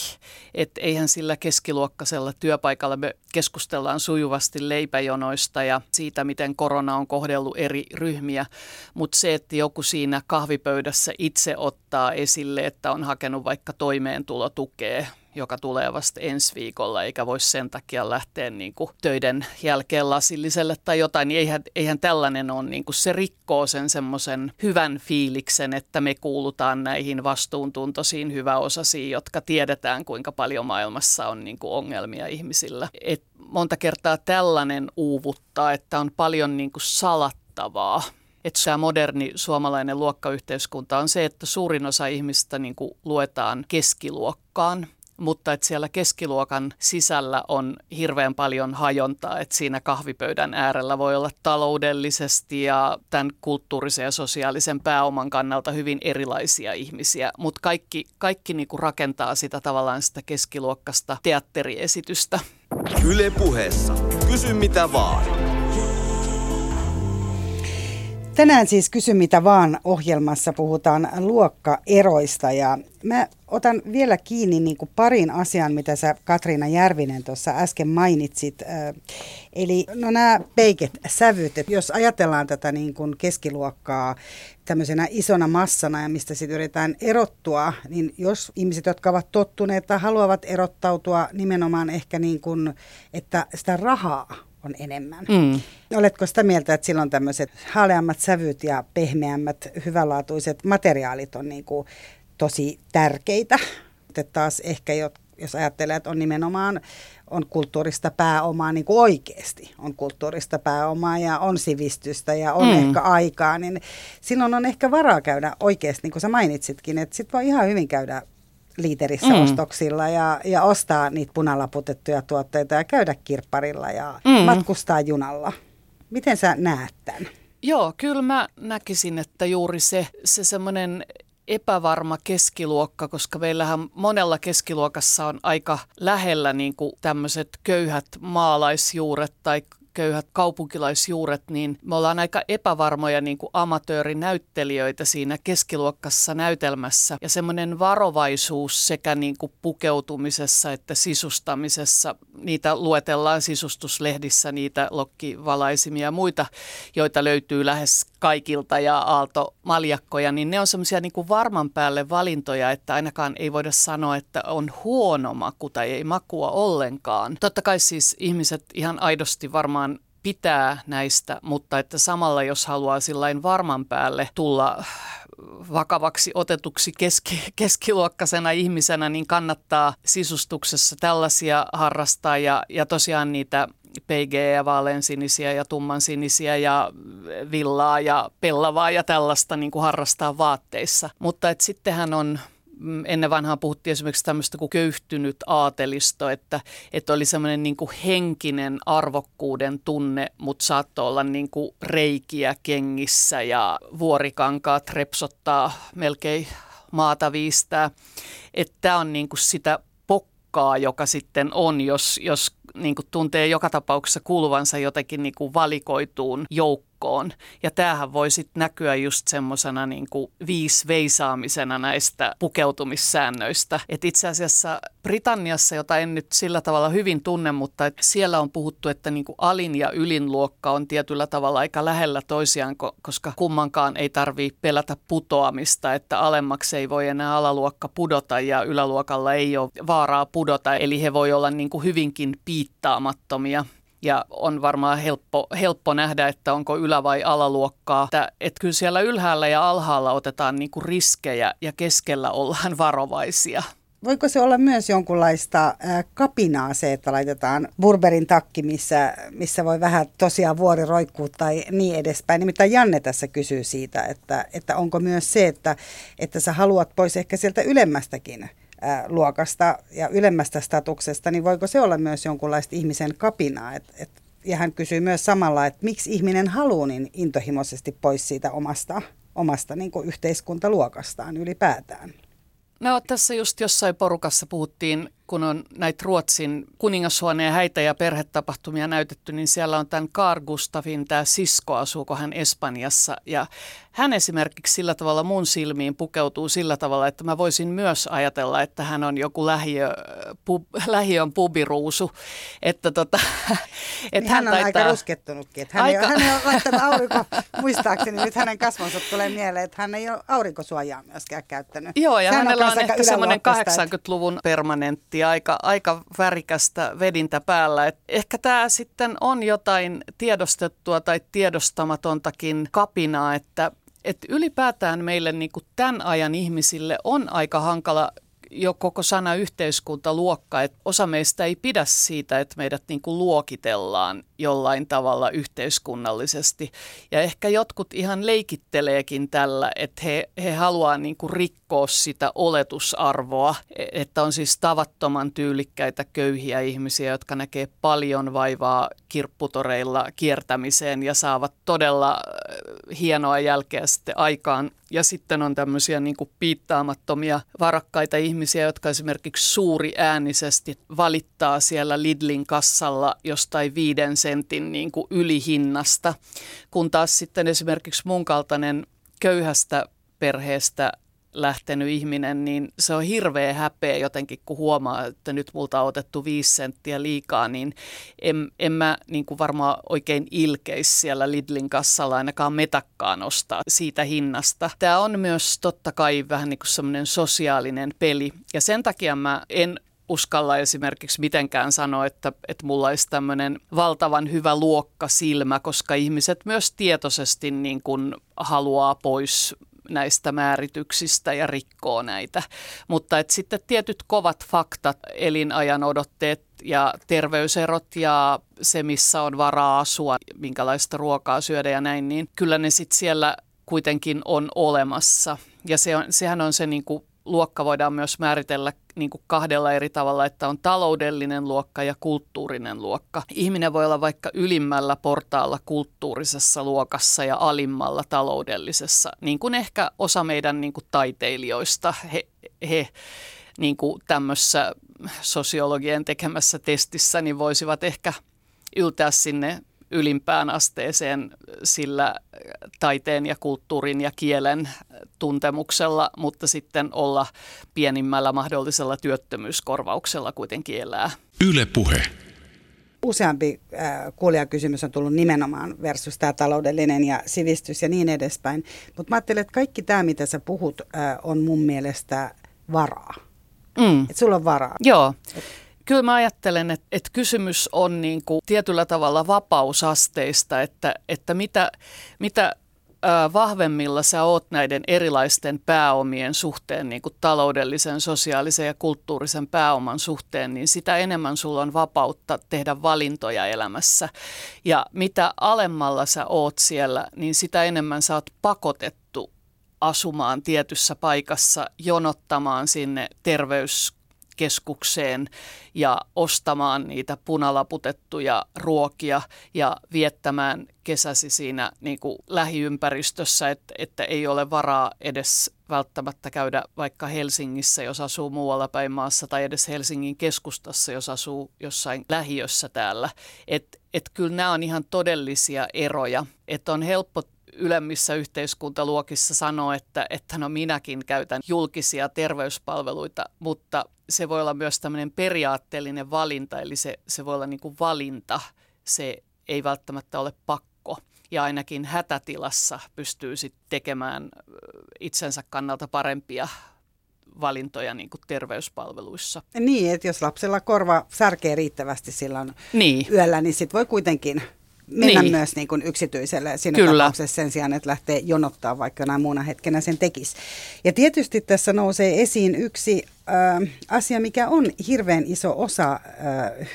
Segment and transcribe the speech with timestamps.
[0.53, 7.57] Että eihän sillä keskiluokkaisella työpaikalla me keskustellaan sujuvasti leipäjonoista ja siitä, miten korona on kohdellut
[7.57, 8.45] eri ryhmiä.
[8.93, 15.05] Mutta se, että joku siinä kahvipöydässä itse ottaa esille, että on hakenut vaikka toimeentulotukea
[15.37, 20.75] joka tulee vasta ensi viikolla, eikä voi sen takia lähteä niin kuin töiden jälkeen lasilliselle
[20.85, 25.73] tai jotain, niin eihän, eihän tällainen ole, niin kuin se rikkoo sen semmoisen hyvän fiiliksen,
[25.73, 32.27] että me kuulutaan näihin vastuuntuntoisiin hyväosasiin, jotka tiedetään, kuinka paljon maailmassa on niin kuin ongelmia
[32.27, 32.89] ihmisillä.
[33.01, 38.03] Et monta kertaa tällainen uuvuttaa, että on paljon niin kuin salattavaa.
[38.43, 44.87] Että tämä moderni suomalainen luokkayhteiskunta on se, että suurin osa ihmistä niin kuin luetaan keskiluokkaan
[45.17, 51.29] mutta että siellä keskiluokan sisällä on hirveän paljon hajontaa, että siinä kahvipöydän äärellä voi olla
[51.43, 58.77] taloudellisesti ja tämän kulttuurisen ja sosiaalisen pääoman kannalta hyvin erilaisia ihmisiä, mutta kaikki, kaikki niinku
[58.77, 62.39] rakentaa sitä tavallaan sitä keskiluokkasta teatteriesitystä.
[63.05, 63.93] Yle puheessa.
[64.27, 65.46] Kysy mitä vaan.
[68.37, 74.89] Tänään siis Kysy mitä vaan ohjelmassa puhutaan luokkaeroista ja mä otan vielä kiinni niin kuin
[74.95, 78.63] parin asian, mitä sä Katriina Järvinen tuossa äsken mainitsit.
[79.53, 84.15] Eli no nämä peiket, sävyt, että jos ajatellaan tätä niin kuin keskiluokkaa
[84.65, 89.99] tämmöisenä isona massana ja mistä sitten yritetään erottua, niin jos ihmiset, jotka ovat tottuneet tai
[89.99, 92.73] haluavat erottautua nimenomaan ehkä niin kuin,
[93.13, 95.25] että sitä rahaa on enemmän.
[95.29, 95.61] Mm.
[95.97, 101.87] Oletko sitä mieltä, että silloin tämmöiset haaleammat sävyt ja pehmeämmät, hyvälaatuiset materiaalit on niin kuin
[102.37, 103.59] tosi tärkeitä?
[104.09, 104.93] Että taas ehkä,
[105.37, 106.81] jos ajattelee, että on nimenomaan
[107.29, 112.73] on kulttuurista pääomaa niin kuin oikeasti on kulttuurista pääomaa ja on sivistystä ja on mm.
[112.73, 113.81] ehkä aikaa, niin
[114.21, 117.87] silloin on ehkä varaa käydä oikeasti, niin kuin sä mainitsitkin, että sitten voi ihan hyvin
[117.87, 118.21] käydä
[118.77, 119.41] liiterissä mm.
[119.41, 124.31] ostoksilla ja, ja ostaa niitä punalaputettuja tuotteita ja käydä kirpparilla ja mm.
[124.31, 125.53] matkustaa junalla.
[126.09, 127.27] Miten sä näet tämän?
[127.63, 131.05] Joo, kyllä mä näkisin, että juuri se, se semmoinen
[131.47, 139.61] epävarma keskiluokka, koska meillähän monella keskiluokassa on aika lähellä niin kuin tämmöiset köyhät maalaisjuuret tai
[139.97, 147.17] köyhät kaupunkilaisjuuret, niin me ollaan aika epävarmoja niin kuin amatöörinäyttelijöitä siinä keskiluokkassa näytelmässä.
[147.21, 156.11] Ja semmoinen varovaisuus sekä niin kuin pukeutumisessa että sisustamisessa, niitä luetellaan sisustuslehdissä, niitä lokkivalaisimia ja
[156.11, 156.45] muita,
[156.95, 162.71] joita löytyy lähes kaikilta ja aalto maljakkoja, niin ne on semmoisia niin varman päälle valintoja,
[162.71, 167.37] että ainakaan ei voida sanoa, että on huono maku tai ei makua ollenkaan.
[167.39, 169.86] Totta kai siis ihmiset ihan aidosti varmaan
[170.27, 174.83] pitää näistä, mutta että samalla jos haluaa sillain varman päälle tulla
[175.73, 183.67] vakavaksi otetuksi keski, keskiluokkaisena ihmisenä, niin kannattaa sisustuksessa tällaisia harrastaa ja, ja tosiaan niitä
[184.07, 186.91] PG ja vaaleansinisiä ja tummansinisiä ja
[187.51, 191.09] villaa ja pellavaa ja tällaista niin kuin harrastaa vaatteissa.
[191.19, 192.39] Mutta et sittenhän on
[193.05, 196.59] ennen vanhaa puhuttiin esimerkiksi tämmöistä kuin köyhtynyt aatelisto, että,
[196.93, 203.79] että oli semmoinen niin henkinen arvokkuuden tunne, mutta saattoi olla niin kuin reikiä kengissä ja
[203.99, 206.47] vuorikankaat repsottaa melkein
[206.91, 207.91] maata viistää.
[208.53, 213.47] Että tämä on niin kuin sitä pokkaa, joka sitten on, jos, jos niin kuin tuntee
[213.47, 217.31] joka tapauksessa kuuluvansa jotenkin niin kuin valikoituun joukkoon joukkoon.
[217.63, 220.07] Ja tämähän voi sitten näkyä just semmoisena niin
[220.47, 223.79] viisveisaamisena näistä pukeutumissäännöistä.
[223.89, 228.51] Et itse asiassa Britanniassa, jota en nyt sillä tavalla hyvin tunne, mutta et siellä on
[228.51, 233.33] puhuttu, että niin kuin alin ja ylin luokka on tietyllä tavalla aika lähellä toisiaan, koska
[233.35, 239.57] kummankaan ei tarvitse pelätä putoamista, että alemmaksi ei voi enää alaluokka pudota ja yläluokalla ei
[239.57, 243.65] ole vaaraa pudota, eli he voi olla niin kuin hyvinkin piittaamattomia
[244.01, 248.03] Ja on varmaan helppo, helppo nähdä, että onko ylä- vai alaluokkaa.
[248.03, 253.63] Että, että kyllä siellä ylhäällä ja alhaalla otetaan niin kuin riskejä ja keskellä ollaan varovaisia.
[254.03, 255.75] Voiko se olla myös jonkunlaista
[256.13, 261.95] kapinaa se, että laitetaan Burberin takki, missä, missä voi vähän tosiaan vuori roikkuu tai niin
[261.95, 262.39] edespäin.
[262.39, 265.75] Nimittäin Janne tässä kysyy siitä, että, että onko myös se, että,
[266.19, 268.49] että sä haluat pois ehkä sieltä ylemmästäkin
[269.07, 273.73] luokasta ja ylemmästä statuksesta, niin voiko se olla myös jonkunlaista ihmisen kapinaa?
[273.73, 274.09] Et, et,
[274.45, 279.01] ja hän kysyy myös samalla, että miksi ihminen haluaa niin intohimoisesti pois siitä omasta,
[279.35, 282.13] omasta niin yhteiskuntaluokastaan ylipäätään.
[282.79, 289.31] No tässä just jossain porukassa puhuttiin kun on näitä Ruotsin kuningashuoneen häitä ja perhetapahtumia näytetty,
[289.31, 293.15] niin siellä on tämän Carl Gustavin tämä sisko, asuuko hän Espanjassa.
[293.25, 293.45] Ja
[293.97, 298.83] hän esimerkiksi sillä tavalla mun silmiin pukeutuu sillä tavalla, että mä voisin myös ajatella, että
[298.83, 299.89] hän on joku lähiö,
[300.45, 302.11] pub, lähiön pubiruusu.
[302.61, 303.19] Että tota,
[304.13, 304.81] et niin hän, hän on taitaa...
[304.81, 305.61] aika ruskettunutkin.
[305.61, 306.01] Että hän, aika...
[306.01, 307.25] ei, hän ei ole laittanut aurinko,
[307.61, 311.91] muistaakseni nyt hänen kasvonsa tulee mieleen, että hän ei ole aurinkosuojaa myöskään käyttänyt.
[311.95, 317.41] Joo, ja Sehän hänellä on, on ehkä semmoinen 80-luvun permanentti näytti aika, aika värikästä vedintä
[317.41, 317.87] päällä.
[317.87, 323.71] Et ehkä tämä sitten on jotain tiedostettua tai tiedostamatontakin kapinaa, että
[324.03, 328.11] et ylipäätään meille niin tämän ajan ihmisille on aika hankala
[328.51, 334.23] jo koko sana yhteiskuntaluokka, että osa meistä ei pidä siitä, että meidät niin kuin luokitellaan
[334.37, 336.71] jollain tavalla yhteiskunnallisesti.
[337.11, 343.55] Ja ehkä jotkut ihan leikitteleekin tällä, että he, he haluaa niin kuin rikkoa sitä oletusarvoa,
[343.91, 351.53] että on siis tavattoman tyylikkäitä köyhiä ihmisiä, jotka näkee paljon vaivaa kirpputoreilla kiertämiseen ja saavat
[351.65, 352.19] todella
[352.99, 354.71] hienoa jälkeä sitten aikaan.
[354.91, 362.01] Ja sitten on tämmöisiä niin kuin piittaamattomia varakkaita ihmisiä, jotka esimerkiksi suuri äänisesti valittaa siellä
[362.01, 366.13] Lidlin kassalla jostain viiden sentin niin kuin ylihinnasta,
[366.71, 368.87] kun taas sitten esimerkiksi mun kaltainen
[369.19, 369.85] köyhästä
[370.19, 370.91] perheestä
[371.41, 376.25] lähtenyt ihminen, niin se on hirveä häpeä jotenkin, kun huomaa, että nyt multa on otettu
[376.25, 377.73] viisi senttiä liikaa, niin
[378.21, 384.03] en, en mä niin kuin varmaan oikein ilkeis siellä Lidlin kassalla ainakaan metakkaan ostaa siitä
[384.03, 384.69] hinnasta.
[384.79, 389.41] Tämä on myös totta kai vähän niin kuin semmoinen sosiaalinen peli, ja sen takia mä
[389.49, 395.95] en uskalla esimerkiksi mitenkään sanoa, että, että mulla olisi tämmöinen valtavan hyvä luokka silmä, koska
[395.95, 399.55] ihmiset myös tietoisesti niin kuin haluaa pois
[399.89, 402.43] näistä määrityksistä ja rikkoo näitä.
[402.87, 409.79] Mutta et sitten tietyt kovat faktat, elinajan odotteet ja terveyserot ja se, missä on varaa
[409.79, 415.37] asua, minkälaista ruokaa syödä ja näin, niin kyllä ne sitten siellä kuitenkin on olemassa.
[415.67, 419.73] Ja se on, sehän on se niin kuin luokka voidaan myös määritellä niin kuin kahdella
[419.73, 423.23] eri tavalla, että on taloudellinen luokka ja kulttuurinen luokka.
[423.33, 430.23] Ihminen voi olla vaikka ylimmällä portaalla kulttuurisessa luokassa ja alimmalla taloudellisessa, niin kuin ehkä osa
[430.23, 431.93] meidän niin kuin taiteilijoista.
[432.13, 432.27] He,
[432.69, 432.87] he
[433.57, 434.75] niin kuin tämmöisessä
[435.21, 438.13] sosiologien tekemässä testissä niin voisivat ehkä
[438.75, 441.31] yltää sinne ylimpään asteeseen
[441.63, 442.15] sillä
[442.79, 444.69] taiteen ja kulttuurin ja kielen
[445.19, 447.25] tuntemuksella, mutta sitten olla
[447.73, 451.11] pienimmällä mahdollisella työttömyyskorvauksella kuitenkin elää.
[451.45, 452.01] Yle puhe.
[453.05, 458.63] Useampi äh, kuulijakysymys on tullut nimenomaan versus tämä taloudellinen ja sivistys ja niin edespäin.
[458.97, 462.35] Mutta mä ajattelen, että kaikki tämä, mitä sä puhut, äh, on mun mielestä
[462.71, 463.13] varaa.
[463.77, 464.01] Mm.
[464.01, 464.75] Että sulla on varaa.
[464.79, 465.13] Joo.
[465.35, 465.43] Et
[465.87, 471.71] Kyllä mä ajattelen, että, että kysymys on niin kuin tietyllä tavalla vapausasteista, että, että mitä,
[472.19, 472.55] mitä
[473.33, 480.53] vahvemmilla sä oot näiden erilaisten pääomien suhteen, niin kuin taloudellisen, sosiaalisen ja kulttuurisen pääoman suhteen,
[480.53, 484.09] niin sitä enemmän sulla on vapautta tehdä valintoja elämässä.
[484.65, 489.31] Ja mitä alemmalla sä oot siellä, niin sitä enemmän sä oot pakotettu
[489.81, 493.96] asumaan tietyssä paikassa, jonottamaan sinne terveys
[494.37, 495.29] keskukseen
[495.73, 499.21] ja ostamaan niitä punalaputettuja ruokia
[499.53, 506.63] ja viettämään kesäsi siinä niin kuin lähiympäristössä, että, että ei ole varaa edes välttämättä käydä
[506.77, 512.69] vaikka Helsingissä, jos asuu muualla päin maassa, tai edes Helsingin keskustassa, jos asuu jossain lähiössä
[512.69, 513.09] täällä.
[513.47, 516.25] Että et kyllä nämä on ihan todellisia eroja.
[516.47, 517.23] Että on helppo
[517.57, 524.79] ylemmissä yhteiskuntaluokissa sanoo, että, että no minäkin käytän julkisia terveyspalveluita, mutta se voi olla myös
[524.79, 528.39] tämmöinen periaatteellinen valinta, eli se, se voi olla niin kuin valinta,
[528.83, 530.97] se ei välttämättä ole pakko.
[531.31, 534.29] Ja ainakin hätätilassa pystyy sitten tekemään
[534.99, 536.47] itsensä kannalta parempia
[537.41, 539.41] valintoja niin kuin terveyspalveluissa.
[539.59, 543.07] Niin, että jos lapsella korva särkee riittävästi silloin niin.
[543.11, 544.41] yöllä, niin sitten voi kuitenkin
[544.87, 545.31] mennä niin.
[545.31, 547.03] myös niin kuin yksityiselle siinä Kyllä.
[547.03, 550.35] tapauksessa sen sijaan, että lähtee jonottaa vaikka näin muuna hetkenä sen tekisi.
[550.83, 556.01] Ja tietysti tässä nousee esiin yksi äh, asia, mikä on hirveän iso osa äh,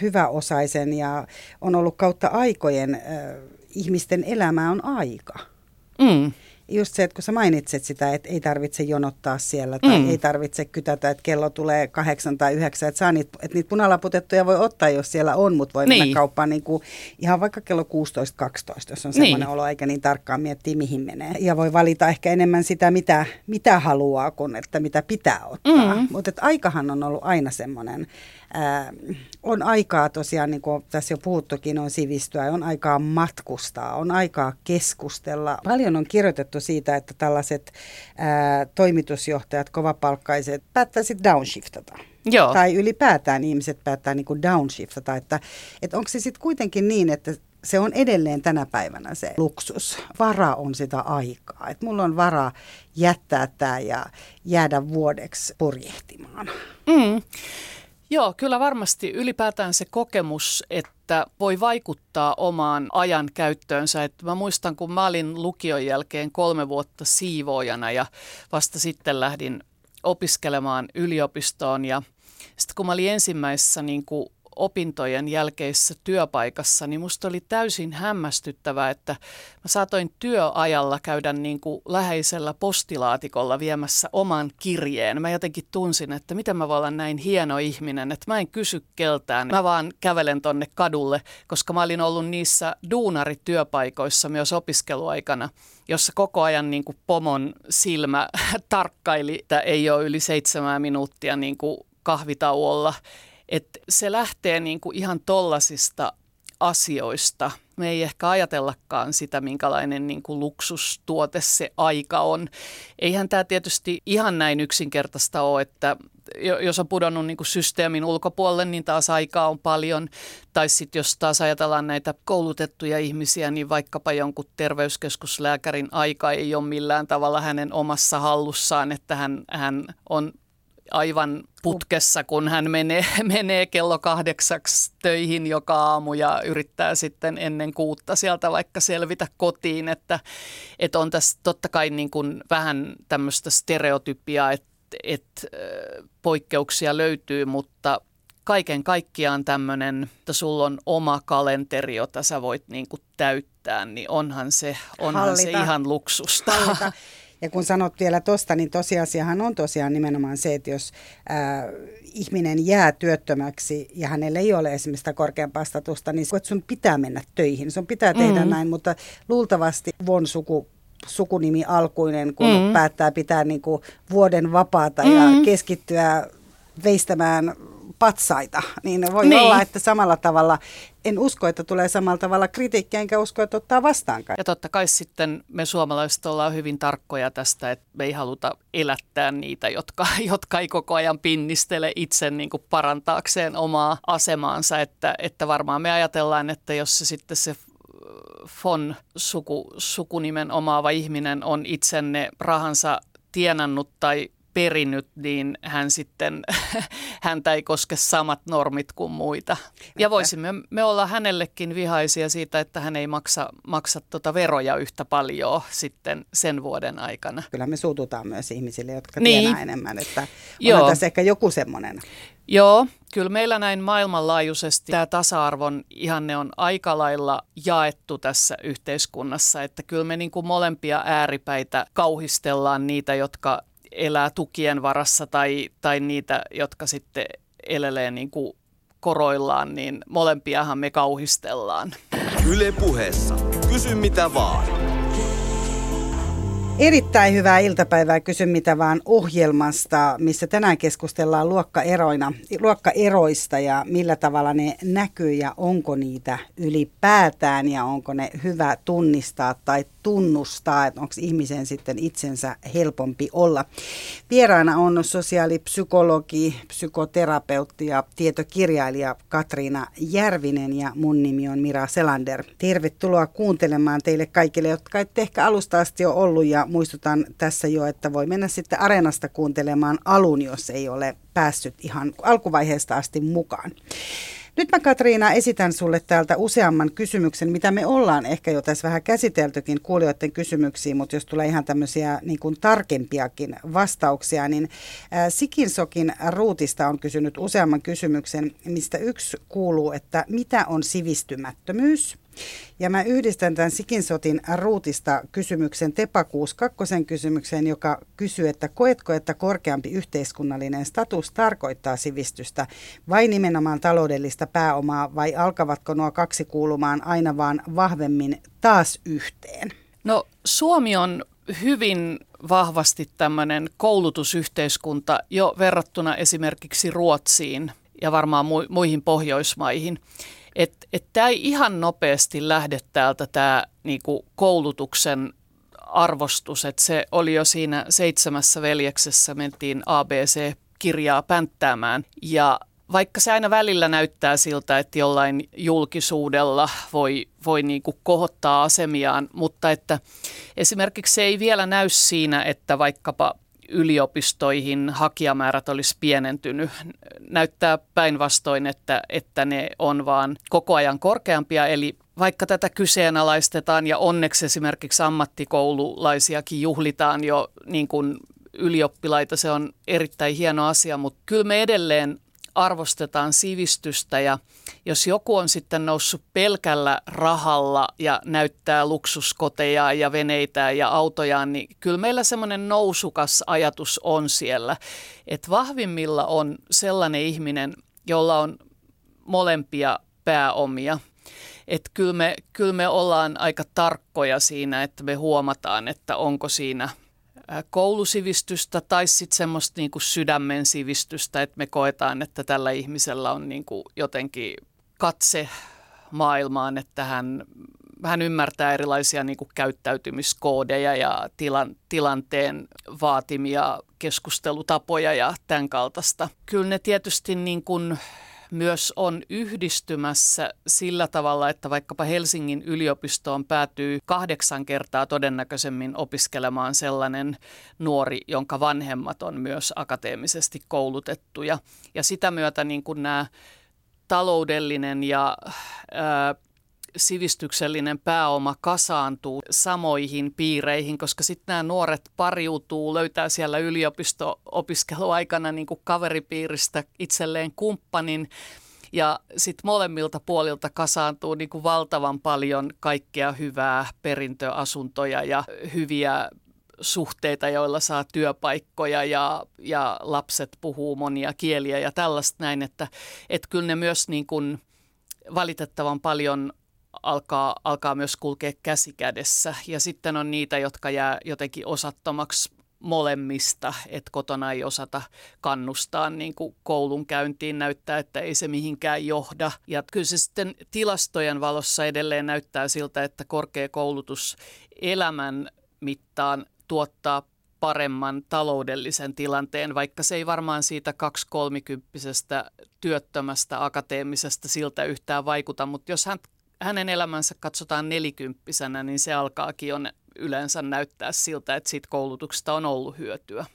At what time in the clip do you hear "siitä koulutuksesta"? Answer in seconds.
501.70-502.54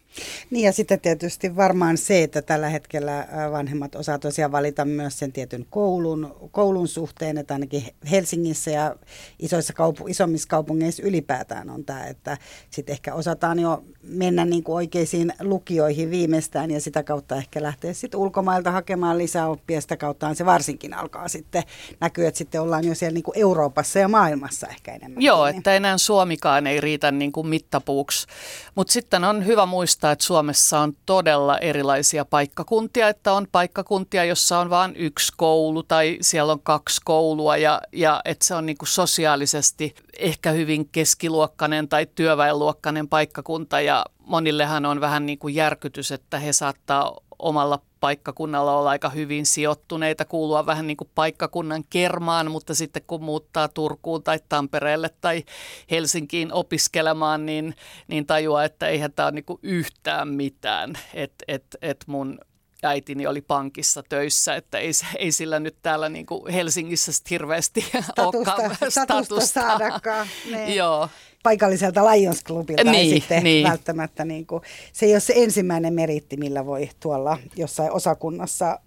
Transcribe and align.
Niin 0.49 0.65
ja 0.65 0.71
sitten 0.71 0.99
tietysti 0.99 1.55
varmaan 1.55 1.97
se, 1.97 2.23
että 2.23 2.41
tällä 2.41 2.69
hetkellä 2.69 3.27
vanhemmat 3.51 3.95
osaa 3.95 4.19
tosiaan 4.19 4.51
valita 4.51 4.85
myös 4.85 5.19
sen 5.19 5.31
tietyn 5.31 5.65
koulun, 5.69 6.49
koulun 6.51 6.87
suhteen, 6.87 7.37
että 7.37 7.53
ainakin 7.53 7.83
Helsingissä 8.11 8.71
ja 8.71 8.95
isoissa 9.39 9.73
kaupu, 9.73 10.07
isommissa 10.07 10.47
kaupungeissa 10.47 11.03
ylipäätään 11.03 11.69
on 11.69 11.85
tämä, 11.85 12.07
että 12.07 12.37
sitten 12.69 12.93
ehkä 12.93 13.13
osataan 13.13 13.59
jo 13.59 13.83
mennä 14.03 14.45
niin 14.45 14.63
kuin 14.63 14.75
oikeisiin 14.75 15.33
lukioihin 15.39 16.11
viimeistään 16.11 16.71
ja 16.71 16.81
sitä 16.81 17.03
kautta 17.03 17.35
ehkä 17.35 17.63
lähteä 17.63 17.93
sitten 17.93 18.19
ulkomailta 18.19 18.71
hakemaan 18.71 19.17
lisää 19.17 19.47
oppia, 19.47 19.81
sitä 19.81 19.97
kautta 19.97 20.33
se 20.33 20.45
varsinkin 20.45 20.93
alkaa 20.93 21.27
sitten 21.27 21.63
näkyä, 21.99 22.27
että 22.27 22.37
sitten 22.37 22.61
ollaan 22.61 22.87
jo 22.87 22.95
siellä 22.95 23.13
niin 23.13 23.23
kuin 23.23 23.39
Euroopassa 23.39 23.99
ja 23.99 24.07
maailmassa 24.07 24.67
ehkä 24.67 24.93
enemmän. 24.93 25.21
Joo, 25.21 25.43
kiinni. 25.43 25.57
että 25.57 25.73
enää 25.73 25.97
Suomikaan 25.97 26.67
ei 26.67 26.81
riitä 26.81 27.11
niin 27.11 27.31
kuin 27.31 27.47
mittapuuksi, 27.47 28.27
mutta 28.75 28.93
sitten 28.93 29.23
on 29.23 29.45
hyvä 29.45 29.65
muistaa, 29.65 29.96
muistaa, 29.97 30.11
että 30.11 30.25
Suomessa 30.25 30.79
on 30.79 30.93
todella 31.05 31.57
erilaisia 31.57 32.25
paikkakuntia, 32.25 33.07
että 33.07 33.33
on 33.33 33.47
paikkakuntia, 33.51 34.25
jossa 34.25 34.59
on 34.59 34.69
vain 34.69 34.95
yksi 34.95 35.33
koulu 35.37 35.83
tai 35.83 36.17
siellä 36.21 36.53
on 36.53 36.59
kaksi 36.59 37.01
koulua 37.05 37.57
ja, 37.57 37.81
ja 37.91 38.21
että 38.25 38.45
se 38.45 38.55
on 38.55 38.65
niin 38.65 38.77
kuin 38.77 38.89
sosiaalisesti 38.89 39.95
ehkä 40.19 40.51
hyvin 40.51 40.89
keskiluokkainen 40.91 41.87
tai 41.87 42.07
työväenluokkainen 42.15 43.07
paikkakunta 43.07 43.81
ja 43.81 44.05
monillehan 44.19 44.85
on 44.85 45.01
vähän 45.01 45.25
niin 45.25 45.39
kuin 45.39 45.55
järkytys, 45.55 46.11
että 46.11 46.39
he 46.39 46.53
saattaa 46.53 47.17
omalla 47.39 47.79
paikkakunnalla 47.99 48.77
olla 48.77 48.89
aika 48.89 49.09
hyvin 49.09 49.45
sijoittuneita, 49.45 50.25
kuulua 50.25 50.65
vähän 50.65 50.87
niin 50.87 50.97
kuin 50.97 51.09
paikkakunnan 51.15 51.83
kermaan, 51.89 52.51
mutta 52.51 52.75
sitten 52.75 53.01
kun 53.07 53.23
muuttaa 53.23 53.67
Turkuun 53.67 54.23
tai 54.23 54.39
Tampereelle 54.49 55.09
tai 55.21 55.43
Helsinkiin 55.91 56.53
opiskelemaan, 56.53 57.45
niin, 57.45 57.75
niin 58.07 58.25
tajuaa, 58.25 58.63
että 58.63 58.87
eihän 58.87 59.13
tämä 59.13 59.25
ole 59.25 59.31
niin 59.31 59.45
kuin 59.45 59.59
yhtään 59.63 60.27
mitään. 60.27 60.93
Että 61.13 61.45
et, 61.47 61.65
et 61.81 62.03
mun 62.07 62.39
äitini 62.83 63.27
oli 63.27 63.41
pankissa 63.41 64.03
töissä, 64.09 64.55
että 64.55 64.77
ei, 64.77 64.91
ei 65.17 65.31
sillä 65.31 65.59
nyt 65.59 65.75
täällä 65.81 66.09
niin 66.09 66.25
kuin 66.25 66.53
Helsingissä 66.53 67.11
hirveästi 67.29 67.81
statusta, 68.11 68.55
statusta, 68.55 68.89
statusta 68.89 69.61
saadakaan. 69.61 70.27
Niin. 70.51 70.75
Joo. 70.75 71.09
Paikalliselta 71.43 72.11
Lions 72.11 72.43
Clubilta 72.43 72.83
niin, 72.83 72.95
ei 72.95 73.09
sitten 73.09 73.43
niin. 73.43 73.67
välttämättä, 73.67 74.25
niin 74.25 74.47
kuin, 74.47 74.63
se 74.93 75.05
ei 75.05 75.13
ole 75.13 75.19
se 75.19 75.33
ensimmäinen 75.35 75.93
meritti, 75.93 76.37
millä 76.37 76.65
voi 76.65 76.89
tuolla 76.99 77.37
jossain 77.55 77.91
osakunnassa 77.91 78.79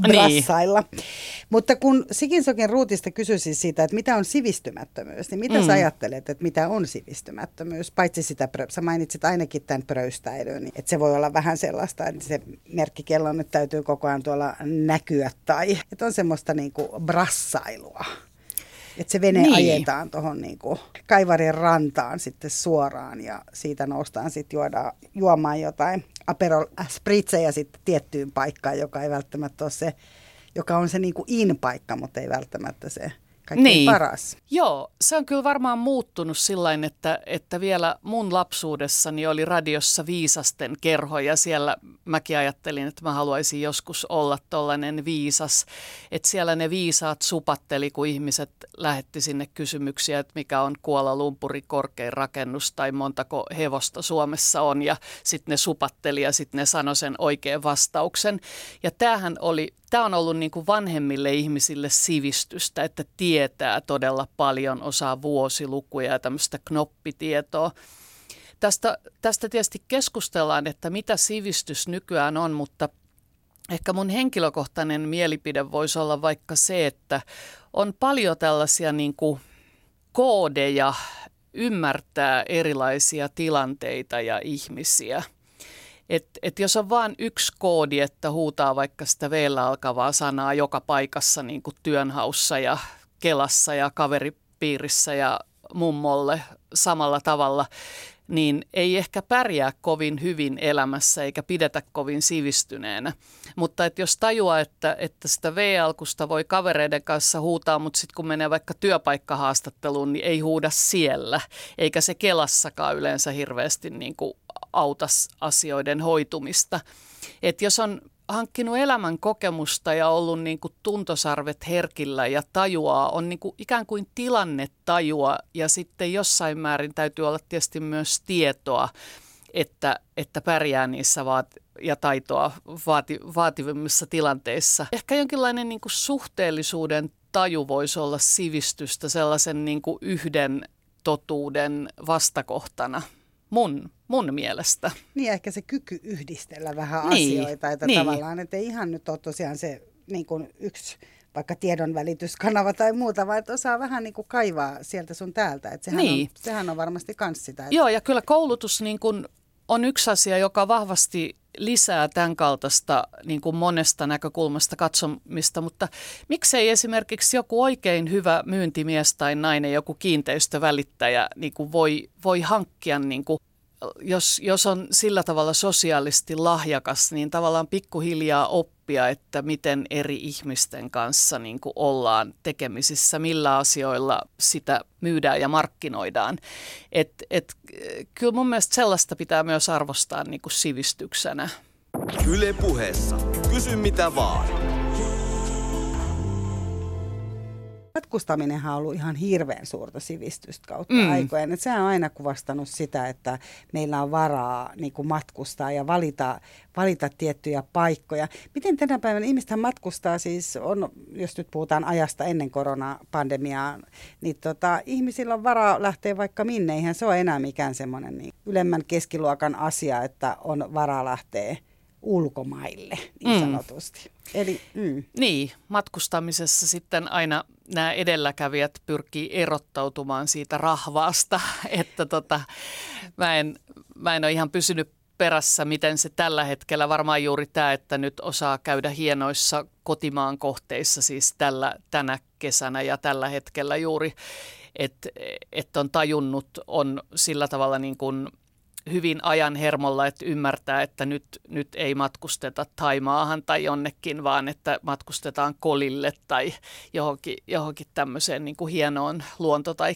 brassailla. 0.00 0.84
Niin. 0.92 1.04
Mutta 1.50 1.76
kun 1.76 2.06
Sikinsokin 2.10 2.70
ruutista 2.70 3.10
kysyisin 3.10 3.56
siitä, 3.56 3.84
että 3.84 3.94
mitä 3.94 4.16
on 4.16 4.24
sivistymättömyys, 4.24 5.30
niin 5.30 5.40
mitä 5.40 5.60
mm. 5.60 5.66
sä 5.66 5.72
ajattelet, 5.72 6.28
että 6.28 6.42
mitä 6.42 6.68
on 6.68 6.86
sivistymättömyys? 6.86 7.90
Paitsi 7.90 8.22
sitä, 8.22 8.48
sä 8.68 8.80
mainitsit 8.80 9.24
ainakin 9.24 9.62
tämän 9.62 9.82
pröystäilyn, 9.86 10.62
niin 10.64 10.72
että 10.76 10.90
se 10.90 11.00
voi 11.00 11.14
olla 11.14 11.32
vähän 11.32 11.56
sellaista, 11.56 12.06
että 12.06 12.24
se 12.24 12.40
merkkikello 12.68 13.32
nyt 13.32 13.50
täytyy 13.50 13.82
koko 13.82 14.08
ajan 14.08 14.22
tuolla 14.22 14.56
näkyä 14.60 15.30
tai 15.44 15.78
että 15.92 16.06
on 16.06 16.12
semmoista 16.12 16.54
niinku 16.54 17.00
brassailua. 17.00 18.04
Että 18.98 19.12
se 19.12 19.20
vene 19.20 19.42
niin. 19.42 19.54
ajetaan 19.54 20.10
tuohon 20.10 20.40
niinku 20.40 20.78
Kaivarin 21.06 21.54
rantaan 21.54 22.18
sitten 22.18 22.50
suoraan 22.50 23.20
ja 23.20 23.42
siitä 23.52 23.86
noustaan 23.86 24.30
sitten 24.30 24.56
juoda, 24.56 24.92
juomaan 25.14 25.60
jotain 25.60 26.04
Aperol 26.26 26.64
Spritzejä 26.88 27.52
sitten 27.52 27.82
tiettyyn 27.84 28.32
paikkaan, 28.32 28.78
joka 28.78 29.02
ei 29.02 29.10
välttämättä 29.10 29.64
ole 29.64 29.70
se, 29.70 29.94
joka 30.54 30.76
on 30.76 30.88
se 30.88 30.98
niinku 30.98 31.24
in-paikka, 31.26 31.96
mutta 31.96 32.20
ei 32.20 32.28
välttämättä 32.28 32.88
se 32.88 33.12
kaikkein 33.54 33.74
niin. 33.74 33.92
paras. 33.92 34.36
Joo, 34.50 34.90
se 35.00 35.16
on 35.16 35.26
kyllä 35.26 35.44
varmaan 35.44 35.78
muuttunut 35.78 36.38
sillä 36.38 36.72
että, 36.86 37.18
että 37.26 37.60
vielä 37.60 37.96
mun 38.02 38.32
lapsuudessani 38.32 39.26
oli 39.26 39.44
radiossa 39.44 40.06
viisasten 40.06 40.76
kerho 40.80 41.18
ja 41.18 41.36
siellä 41.36 41.76
mäkin 42.04 42.38
ajattelin, 42.38 42.88
että 42.88 43.02
mä 43.02 43.12
haluaisin 43.12 43.60
joskus 43.60 44.04
olla 44.04 44.38
tollainen 44.50 45.04
viisas. 45.04 45.66
Että 46.10 46.28
siellä 46.28 46.56
ne 46.56 46.70
viisaat 46.70 47.22
supatteli, 47.22 47.90
kun 47.90 48.06
ihmiset 48.06 48.50
lähetti 48.76 49.20
sinne 49.20 49.46
kysymyksiä, 49.46 50.18
että 50.18 50.32
mikä 50.34 50.62
on 50.62 50.74
Kuola 50.82 51.16
Lumpuri 51.16 51.62
korkein 51.62 52.12
rakennus 52.12 52.72
tai 52.72 52.92
montako 52.92 53.46
hevosta 53.56 54.02
Suomessa 54.02 54.62
on 54.62 54.82
ja 54.82 54.96
sitten 55.24 55.52
ne 55.52 55.56
supatteli 55.56 56.22
ja 56.22 56.32
sitten 56.32 56.58
ne 56.58 56.66
sanoi 56.66 56.96
sen 56.96 57.14
oikean 57.18 57.62
vastauksen. 57.62 58.40
Ja 58.82 58.90
tämähän 58.90 59.36
oli 59.40 59.74
tämä 59.92 60.04
on 60.04 60.14
ollut 60.14 60.36
niin 60.36 60.50
kuin 60.50 60.66
vanhemmille 60.66 61.34
ihmisille 61.34 61.88
sivistystä, 61.90 62.84
että 62.84 63.04
tietää 63.16 63.80
todella 63.80 64.28
paljon, 64.36 64.82
osaa 64.82 65.22
vuosilukuja 65.22 66.12
ja 66.12 66.18
tämmöistä 66.18 66.58
knoppitietoa. 66.64 67.70
Tästä, 68.60 68.98
tästä 69.22 69.48
tietysti 69.48 69.82
keskustellaan, 69.88 70.66
että 70.66 70.90
mitä 70.90 71.16
sivistys 71.16 71.88
nykyään 71.88 72.36
on, 72.36 72.52
mutta 72.52 72.88
ehkä 73.70 73.92
mun 73.92 74.08
henkilökohtainen 74.08 75.00
mielipide 75.00 75.70
voisi 75.70 75.98
olla 75.98 76.22
vaikka 76.22 76.56
se, 76.56 76.86
että 76.86 77.20
on 77.72 77.94
paljon 78.00 78.38
tällaisia 78.38 78.92
niin 78.92 79.14
kuin 79.16 79.40
koodeja 80.12 80.94
ymmärtää 81.52 82.42
erilaisia 82.48 83.28
tilanteita 83.28 84.20
ja 84.20 84.40
ihmisiä– 84.44 85.22
et, 86.12 86.26
et 86.42 86.58
jos 86.58 86.76
on 86.76 86.88
vain 86.88 87.14
yksi 87.18 87.52
koodi, 87.58 88.00
että 88.00 88.30
huutaa 88.30 88.76
vaikka 88.76 89.06
sitä 89.06 89.30
v 89.30 89.46
alkavaa 89.60 90.12
sanaa 90.12 90.54
joka 90.54 90.80
paikassa 90.80 91.42
niin 91.42 91.62
kuin 91.62 91.76
työnhaussa 91.82 92.58
ja 92.58 92.78
kelassa 93.20 93.74
ja 93.74 93.90
kaveripiirissä 93.94 95.14
ja 95.14 95.40
mummolle 95.74 96.42
samalla 96.74 97.20
tavalla, 97.20 97.66
niin 98.28 98.64
ei 98.74 98.96
ehkä 98.96 99.22
pärjää 99.22 99.72
kovin 99.80 100.22
hyvin 100.22 100.58
elämässä 100.58 101.24
eikä 101.24 101.42
pidetä 101.42 101.82
kovin 101.92 102.22
sivistyneenä. 102.22 103.12
Mutta 103.56 103.86
että 103.86 104.02
jos 104.02 104.16
tajuaa, 104.16 104.60
että, 104.60 104.96
että 104.98 105.28
sitä 105.28 105.54
V-alkusta 105.54 106.28
voi 106.28 106.44
kavereiden 106.44 107.02
kanssa 107.02 107.40
huutaa, 107.40 107.78
mutta 107.78 107.98
sitten 107.98 108.14
kun 108.14 108.26
menee 108.26 108.50
vaikka 108.50 108.74
työpaikkahaastatteluun, 108.74 110.12
niin 110.12 110.24
ei 110.24 110.40
huuda 110.40 110.70
siellä. 110.70 111.40
Eikä 111.78 112.00
se 112.00 112.14
Kelassakaan 112.14 112.96
yleensä 112.96 113.30
hirveästi 113.30 113.90
niin 113.90 114.16
kuin 114.16 114.32
auta 114.72 115.06
asioiden 115.40 116.00
hoitumista. 116.00 116.80
Et 117.42 117.62
jos 117.62 117.78
on 117.78 118.00
hankkinut 118.28 118.76
elämän 118.76 119.18
kokemusta 119.18 119.94
ja 119.94 120.08
ollut 120.08 120.40
niin 120.40 120.58
kuin 120.58 120.74
tuntosarvet 120.82 121.68
herkillä 121.68 122.26
ja 122.26 122.42
tajuaa, 122.52 123.10
on 123.10 123.28
niin 123.28 123.38
kuin 123.38 123.54
ikään 123.58 123.86
kuin 123.86 124.06
tilannetajua 124.14 125.38
ja 125.54 125.68
sitten 125.68 126.12
jossain 126.12 126.58
määrin 126.58 126.94
täytyy 126.94 127.28
olla 127.28 127.38
tietysti 127.48 127.80
myös 127.80 128.20
tietoa, 128.20 128.88
että, 129.54 130.00
että 130.16 130.40
pärjää 130.40 130.86
niissä 130.86 131.24
vaat- 131.24 131.54
ja 131.82 131.96
taitoa 131.96 132.52
vaati- 132.86 133.34
vaativimmissa 133.34 134.06
tilanteissa. 134.06 134.86
Ehkä 134.92 135.14
jonkinlainen 135.14 135.68
niin 135.68 135.80
kuin 135.80 135.92
suhteellisuuden 135.92 137.12
taju 137.32 137.68
voisi 137.68 137.98
olla 137.98 138.18
sivistystä 138.18 139.08
sellaisen 139.08 139.64
niin 139.64 139.82
kuin 139.82 139.98
yhden 140.00 140.62
totuuden 141.04 141.88
vastakohtana 142.06 143.02
mun, 143.52 143.90
mun 144.08 144.34
mielestä. 144.34 144.90
Niin, 145.14 145.32
ehkä 145.32 145.50
se 145.50 145.62
kyky 145.62 146.00
yhdistellä 146.02 146.76
vähän 146.76 147.10
niin, 147.10 147.40
asioita, 147.40 147.70
että 147.70 147.86
niin. 147.86 147.98
tavallaan, 147.98 148.38
että 148.38 148.56
ei 148.56 148.66
ihan 148.66 148.90
nyt 148.90 149.08
ole 149.08 149.18
tosiaan 149.18 149.58
se 149.58 149.82
niin 150.10 150.26
kuin 150.26 150.48
yksi 150.60 150.96
vaikka 151.34 151.54
tiedonvälityskanava 151.54 152.72
tai 152.72 152.92
muuta, 152.92 153.26
vaan 153.26 153.38
että 153.38 153.52
osaa 153.52 153.78
vähän 153.78 154.04
niin 154.04 154.14
kuin 154.14 154.26
kaivaa 154.28 154.78
sieltä 154.82 155.14
sun 155.14 155.32
täältä. 155.32 155.70
Että 155.70 155.84
sehän, 155.84 156.04
niin. 156.04 156.28
on, 156.30 156.42
sehän 156.42 156.70
on 156.70 156.76
varmasti 156.76 157.14
kans 157.14 157.44
sitä. 157.44 157.62
Että... 157.62 157.74
Joo, 157.74 157.88
ja 157.88 158.00
kyllä 158.00 158.22
koulutus 158.26 158.82
niin 158.82 158.98
kuin 158.98 159.28
on 159.68 159.84
yksi 159.84 160.10
asia, 160.10 160.38
joka 160.38 160.68
vahvasti 160.68 161.36
lisää 161.58 162.08
tämän 162.08 162.36
kaltaista 162.36 163.08
niin 163.24 163.40
kuin 163.40 163.56
monesta 163.56 164.06
näkökulmasta 164.06 164.76
katsomista, 164.76 165.60
mutta 165.60 165.88
miksei 166.28 166.68
esimerkiksi 166.68 167.36
joku 167.36 167.62
oikein 167.62 168.10
hyvä 168.10 168.42
myyntimies 168.46 169.14
tai 169.14 169.34
nainen, 169.34 169.72
joku 169.72 169.94
kiinteistövälittäjä 169.94 171.28
niin 171.36 171.52
kuin 171.52 171.72
voi, 171.72 172.10
voi 172.24 172.40
hankkia 172.40 172.98
niin 172.98 173.24
kuin 173.24 173.38
jos, 174.00 174.40
jos 174.44 174.66
on 174.66 174.86
sillä 174.90 175.22
tavalla 175.22 175.52
sosiaalisesti 175.52 176.36
lahjakas, 176.36 177.12
niin 177.12 177.30
tavallaan 177.30 177.66
pikkuhiljaa 177.66 178.48
oppia, 178.92 179.08
että 179.08 179.42
miten 179.42 179.84
eri 179.90 180.16
ihmisten 180.16 180.90
kanssa 180.90 181.38
niin 181.38 181.60
kuin 181.60 181.72
ollaan 181.76 182.34
tekemisissä, 182.42 183.18
millä 183.18 183.56
asioilla 183.58 184.20
sitä 184.40 184.80
myydään 185.00 185.40
ja 185.40 185.48
markkinoidaan. 185.48 186.38
Et, 186.92 187.12
et, 187.30 187.54
kyllä 188.14 188.32
mun 188.32 188.48
mielestä 188.48 188.74
sellaista 188.74 189.16
pitää 189.16 189.42
myös 189.42 189.68
arvostaa 189.68 190.24
niin 190.24 190.40
kuin 190.40 190.52
sivistyksenä. 190.52 191.48
Yle 192.26 192.52
puheessa. 192.52 193.16
Kysy 193.50 193.76
mitä 193.76 194.14
vaan. 194.14 194.81
Matkustaminenhan 197.94 198.72
on 198.72 198.78
ollut 198.78 198.94
ihan 198.94 199.16
hirveän 199.16 199.66
suurta 199.66 200.00
sivistystä 200.00 200.68
kautta 200.68 200.94
mm. 200.94 201.10
aikojen. 201.10 201.52
Et 201.52 201.60
sehän 201.60 201.82
on 201.82 201.88
aina 201.88 202.10
kuvastanut 202.10 202.68
sitä, 202.68 203.08
että 203.08 203.38
meillä 203.72 204.02
on 204.02 204.10
varaa 204.10 204.72
niin 204.80 204.92
kuin 204.92 205.08
matkustaa 205.08 205.72
ja 205.72 205.86
valita, 205.86 206.40
valita 206.76 207.08
tiettyjä 207.18 207.62
paikkoja. 207.72 208.28
Miten 208.54 208.76
tänä 208.76 208.98
päivänä 208.98 209.26
ihmistä 209.26 209.56
matkustaa 209.56 210.18
siis, 210.18 210.56
on, 210.56 210.88
jos 211.12 211.38
nyt 211.38 211.48
puhutaan 211.50 211.84
ajasta 211.84 212.24
ennen 212.24 212.50
koronapandemiaa, 212.50 213.78
niin 214.20 214.36
tota, 214.40 214.80
ihmisillä 214.86 215.34
on 215.34 215.44
varaa 215.44 215.82
lähteä 215.82 216.16
vaikka 216.16 216.44
minne. 216.44 216.74
Eihän 216.74 216.94
se 216.94 217.06
ole 217.06 217.20
enää 217.20 217.38
mikään 217.38 217.74
semmoinen 217.74 218.18
niin 218.18 218.32
ylemmän 218.46 218.84
keskiluokan 218.88 219.54
asia, 219.54 220.02
että 220.02 220.36
on 220.40 220.74
varaa 220.74 221.04
lähteä 221.04 221.56
ulkomaille 222.02 222.98
niin 223.24 223.40
sanotusti. 223.40 224.00
Mm. 224.04 224.40
Eli, 224.40 224.60
mm. 224.74 225.04
Niin, 225.18 225.52
matkustamisessa 225.68 226.66
sitten 226.66 227.12
aina 227.12 227.44
nämä 227.74 227.92
edelläkävijät 227.92 228.82
pyrkii 228.86 229.30
erottautumaan 229.32 230.28
siitä 230.28 230.58
rahvaasta, 230.58 231.40
että 231.68 232.06
tota, 232.06 232.40
mä, 233.16 233.36
en, 233.36 233.56
mä 233.96 234.16
en 234.16 234.24
ole 234.24 234.32
ihan 234.32 234.50
pysynyt 234.50 234.90
perässä, 235.18 235.64
miten 235.64 235.98
se 235.98 236.10
tällä 236.10 236.44
hetkellä, 236.44 236.88
varmaan 236.88 237.24
juuri 237.24 237.46
tämä, 237.46 237.72
että 237.72 237.98
nyt 237.98 238.20
osaa 238.20 238.58
käydä 238.58 238.90
hienoissa 238.90 239.66
kotimaan 239.82 240.38
kohteissa 240.38 241.02
siis 241.02 241.34
tällä, 241.38 241.74
tänä 241.90 242.18
kesänä 242.38 242.82
ja 242.82 242.98
tällä 242.98 243.28
hetkellä 243.28 243.76
juuri, 243.76 244.12
että 244.76 245.08
et 245.52 245.76
on 245.76 245.90
tajunnut, 245.90 246.48
on 246.66 247.02
sillä 247.14 247.48
tavalla 247.48 247.78
niin 247.78 247.96
kuin 247.96 248.28
hyvin 248.90 249.24
ajan 249.24 249.56
hermolla, 249.56 250.06
että 250.06 250.24
ymmärtää, 250.24 250.82
että 250.82 251.06
nyt, 251.06 251.24
nyt 251.48 251.68
ei 251.74 251.94
matkusteta 251.94 252.66
Taimaahan 252.76 253.42
tai 253.42 253.64
jonnekin, 253.64 254.24
vaan 254.24 254.48
että 254.48 254.78
matkustetaan 254.82 255.54
kolille 255.60 256.12
tai 256.28 256.54
johonkin, 256.92 257.36
johonkin 257.46 257.86
tämmöiseen 257.94 258.44
niin 258.44 258.56
kuin 258.56 258.72
hienoon 258.72 259.22
luonto- 259.38 259.74
tai 259.74 259.94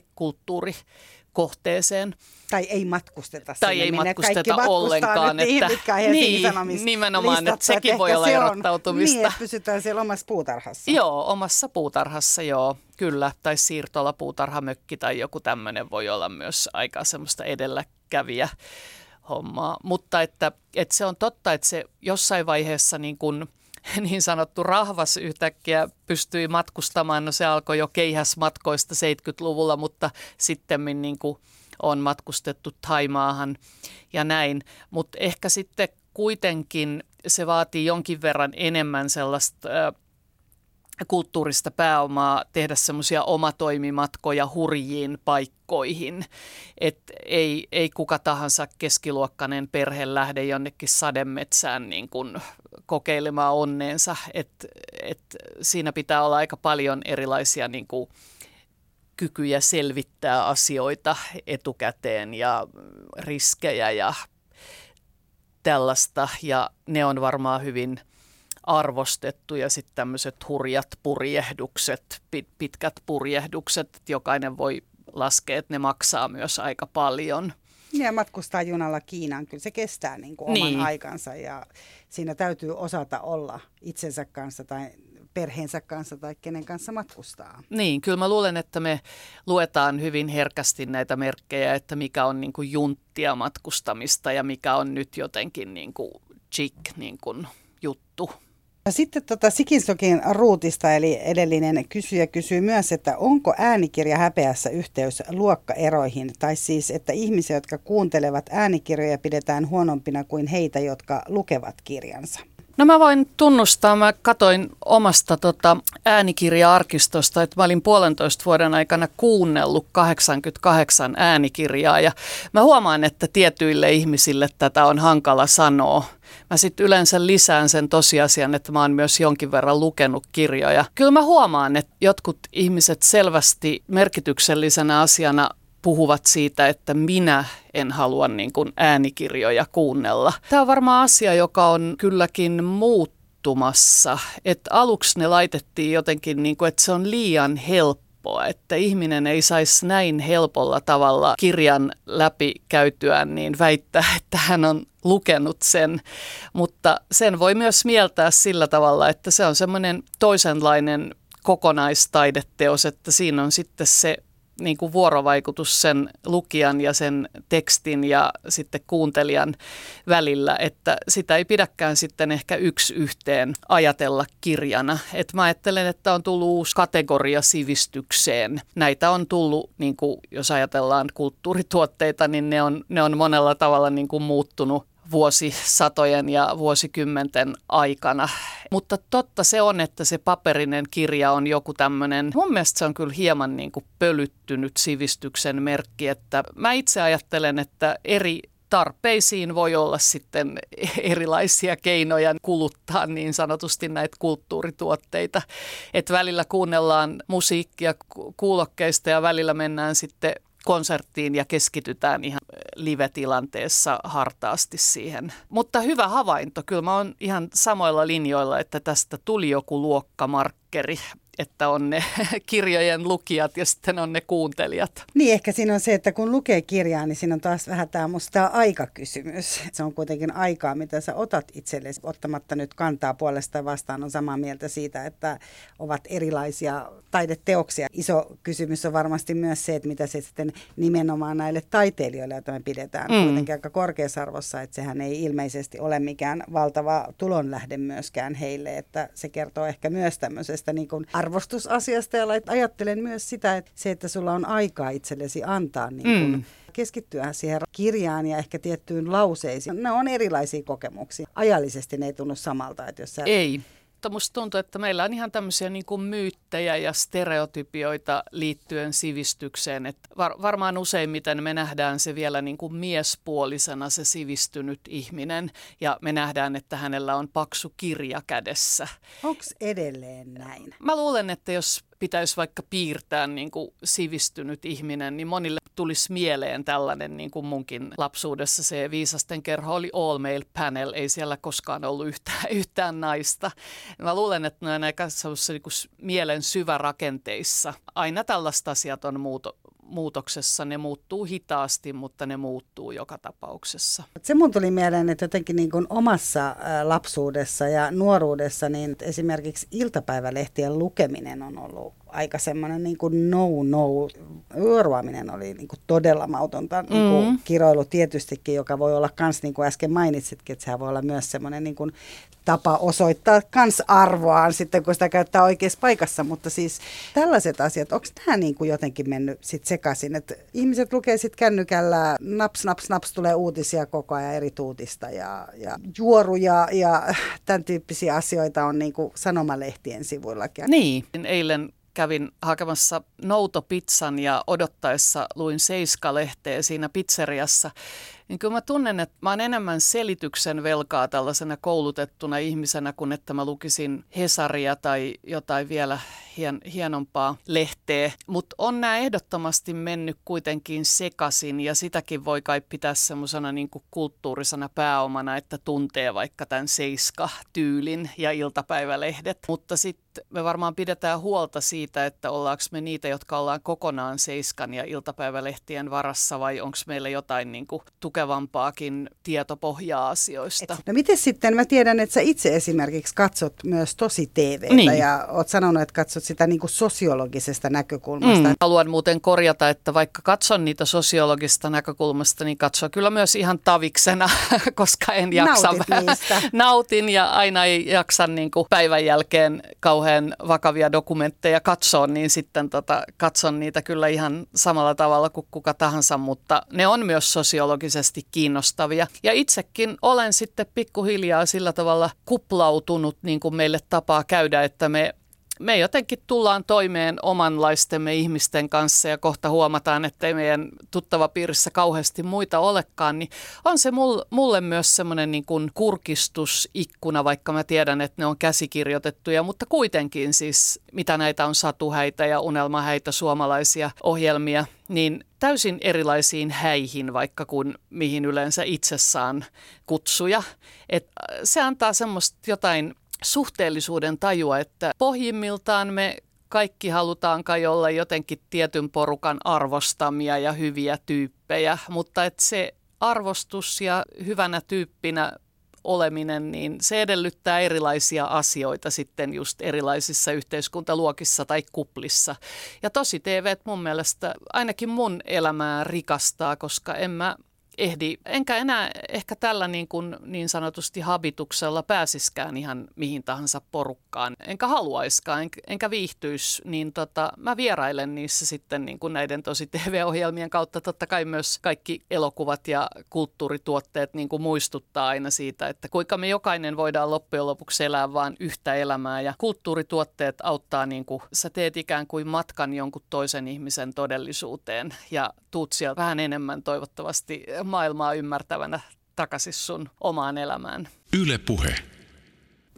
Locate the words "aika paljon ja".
76.58-78.12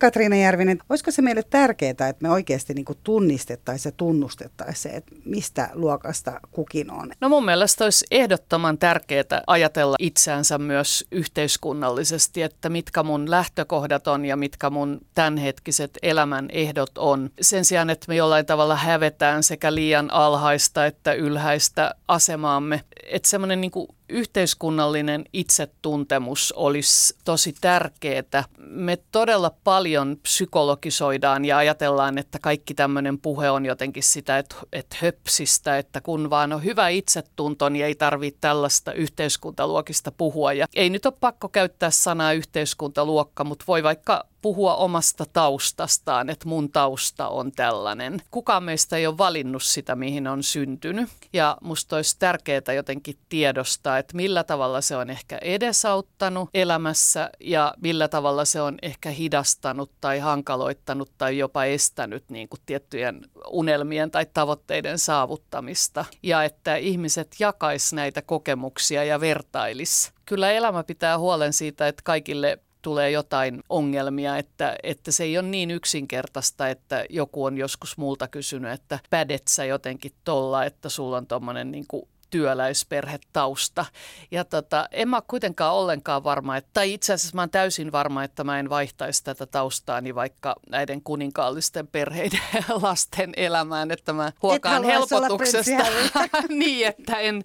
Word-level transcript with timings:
Katriina 0.01 0.37
Järvinen, 0.37 0.79
olisiko 0.89 1.11
se 1.11 1.23
meille 1.23 1.43
tärkeää, 1.43 1.91
että 1.91 2.17
me 2.23 2.31
oikeasti 2.31 2.75
niin 2.75 2.85
tunnistettaisiin 3.05 3.91
ja 3.91 3.95
tunnustettaisiin 3.97 4.83
se, 4.83 4.89
että 4.89 5.15
mistä 5.25 5.71
luokasta 5.73 6.41
kukin 6.51 6.91
on? 6.91 7.13
No 7.21 7.29
mun 7.29 7.45
mielestä 7.45 7.85
olisi 7.85 8.07
ehdottoman 8.11 8.79
tärkeää 8.79 9.43
ajatella 9.47 9.97
itseänsä 9.99 10.59
myös 10.59 11.07
yhteiskunnallisesti, 11.13 12.43
että 12.43 12.69
mitkä 12.69 13.03
mun 13.03 13.31
lähtökohdat 13.31 14.09
on 14.09 14.25
ja 14.25 14.37
mitkä 14.37 14.71
mun 14.71 15.01
tämänhetkiset 15.15 15.99
elämän 16.03 16.49
ehdot 16.53 16.99
on. 16.99 17.31
Sen 17.41 17.65
sijaan, 17.65 17.91
että 17.91 18.07
me 18.09 18.17
jollain 18.17 18.47
tavalla 18.47 18.77
hävetään 18.77 19.43
sekä 19.43 19.75
liian 19.75 20.13
alhaista 20.13 20.87
että 20.87 21.13
ylhäistä 21.13 21.95
asemaamme. 22.09 22.85
Että 23.07 23.29
semmoinen 23.29 23.61
niin 23.61 23.73
yhteiskunnallinen 24.09 25.25
itsetuntemus 25.33 26.53
olisi 26.53 27.17
tosi 27.25 27.55
tärkeää. 27.61 28.45
Me 28.59 28.99
todella 29.13 29.51
paljon 29.65 30.17
psykologisoidaan 30.23 31.45
ja 31.45 31.57
ajatellaan, 31.57 32.19
että 32.19 32.39
kaikki 32.39 32.75
tämmöinen 32.75 33.19
puhe 33.19 33.51
on 33.51 33.67
jotenkin 33.67 34.03
sitä, 34.03 34.39
että, 34.39 34.57
että 34.73 34.97
höpsistä, 35.01 35.79
että 35.79 36.01
kun 36.01 36.31
vaan 36.31 36.53
on 36.53 36.65
hyvä 36.65 36.89
itsetunto, 36.89 37.69
niin 37.69 37.85
ei 37.85 37.95
tarvitse 37.95 38.41
tällaista 38.41 38.93
yhteiskuntaluokista 38.93 40.13
puhua. 40.13 40.53
Ja 40.53 40.67
ei 40.75 40.91
nyt 40.91 41.07
ole 41.07 41.15
pakko 41.21 41.49
käyttää 41.49 41.91
sanaa 41.91 42.33
yhteiskuntaluokka, 42.33 43.45
mutta 43.45 43.65
voi 43.69 43.83
vaikka 43.83 44.28
puhua 44.43 44.77
omasta 44.77 45.25
taustastaan, 45.33 46.31
että 46.31 46.49
mun 46.49 46.71
tausta 46.71 47.29
on 47.29 47.53
tällainen. 47.53 48.23
Kukaan 48.31 48.63
meistä 48.63 48.97
ei 48.97 49.07
ole 49.07 49.19
valinnut 49.19 49.63
sitä, 49.63 49.97
mihin 49.97 50.27
on 50.27 50.43
syntynyt. 50.43 51.09
Ja 51.33 51.59
musta 51.61 51.97
olisi 51.97 52.17
tärkeää 52.19 52.73
jotenkin 52.77 53.19
tiedostaa, 53.29 53.99
että 53.99 54.17
millä 54.17 54.45
tavalla 54.45 54.81
se 54.81 54.97
on 54.97 55.11
ehkä 55.11 55.39
edesauttanut 55.39 56.51
elämässä 56.55 57.31
ja 57.41 57.75
millä 57.81 58.09
tavalla 58.09 58.45
se 58.45 58.61
on 58.61 58.79
ehkä 58.83 59.11
hidastanut 59.11 59.91
tai 60.01 60.19
hankaloittanut 60.19 61.11
tai 61.19 61.39
jopa 61.39 61.65
estänyt 61.65 62.25
niin 62.31 62.49
kuin 62.49 62.61
tiettyjen 62.67 63.21
unelmien 63.51 64.11
tai 64.11 64.27
tavoitteiden 64.35 64.99
saavuttamista. 64.99 66.05
Ja 66.23 66.45
että 66.45 66.77
ihmiset 66.77 67.37
jakais 67.39 67.93
näitä 67.93 68.23
kokemuksia 68.23 69.05
ja 69.05 69.21
vertailis. 69.21 70.13
Kyllä 70.27 70.53
elämä 70.53 70.85
pitää 70.85 71.19
huolen 71.19 71.53
siitä, 71.53 71.89
että 71.89 72.03
kaikille 72.05 72.59
tulee 72.83 73.11
jotain 73.11 73.63
ongelmia, 73.69 74.37
että, 74.37 74.77
että 74.83 75.13
se 75.13 75.25
ei 75.25 75.39
ole 75.39 75.49
niin 75.49 75.71
yksinkertaista, 75.71 76.69
että 76.69 77.05
joku 77.11 77.45
on 77.45 77.59
joskus 77.59 77.97
multa 77.97 78.29
kysynyt, 78.29 78.73
että 78.73 78.99
pädet 79.11 79.49
sä 79.49 79.65
jotenkin 79.65 80.13
tolla, 80.25 80.65
että 80.65 80.89
sulla 80.89 81.17
on 81.17 81.27
tommonen 81.27 81.71
niin 81.71 81.87
työläisperhetausta. 82.31 83.85
Ja 84.31 84.45
tota, 84.45 84.89
en 84.91 85.09
mä 85.09 85.23
kuitenkaan 85.29 85.75
ollenkaan 85.75 86.25
varma, 86.25 86.57
että, 86.57 86.71
tai 86.75 86.93
itse 86.95 87.13
asiassa 87.13 87.35
mä 87.37 87.43
oon 87.43 87.51
täysin 87.51 87.93
varma, 87.93 88.25
että 88.25 88.45
mä 88.45 88.59
en 88.59 88.71
vaihtaisi 88.71 89.25
tätä 89.25 89.47
taustaani 89.47 90.15
vaikka 90.15 90.57
näiden 90.71 91.03
kuninkaallisten 91.03 91.87
perheiden 91.87 92.41
lasten 92.83 93.33
elämään, 93.37 93.91
että 93.91 94.13
mä 94.13 94.33
huokaan 94.43 94.85
helpotuksesta. 94.85 95.87
niin, 96.49 96.87
että 96.87 97.19
en, 97.19 97.45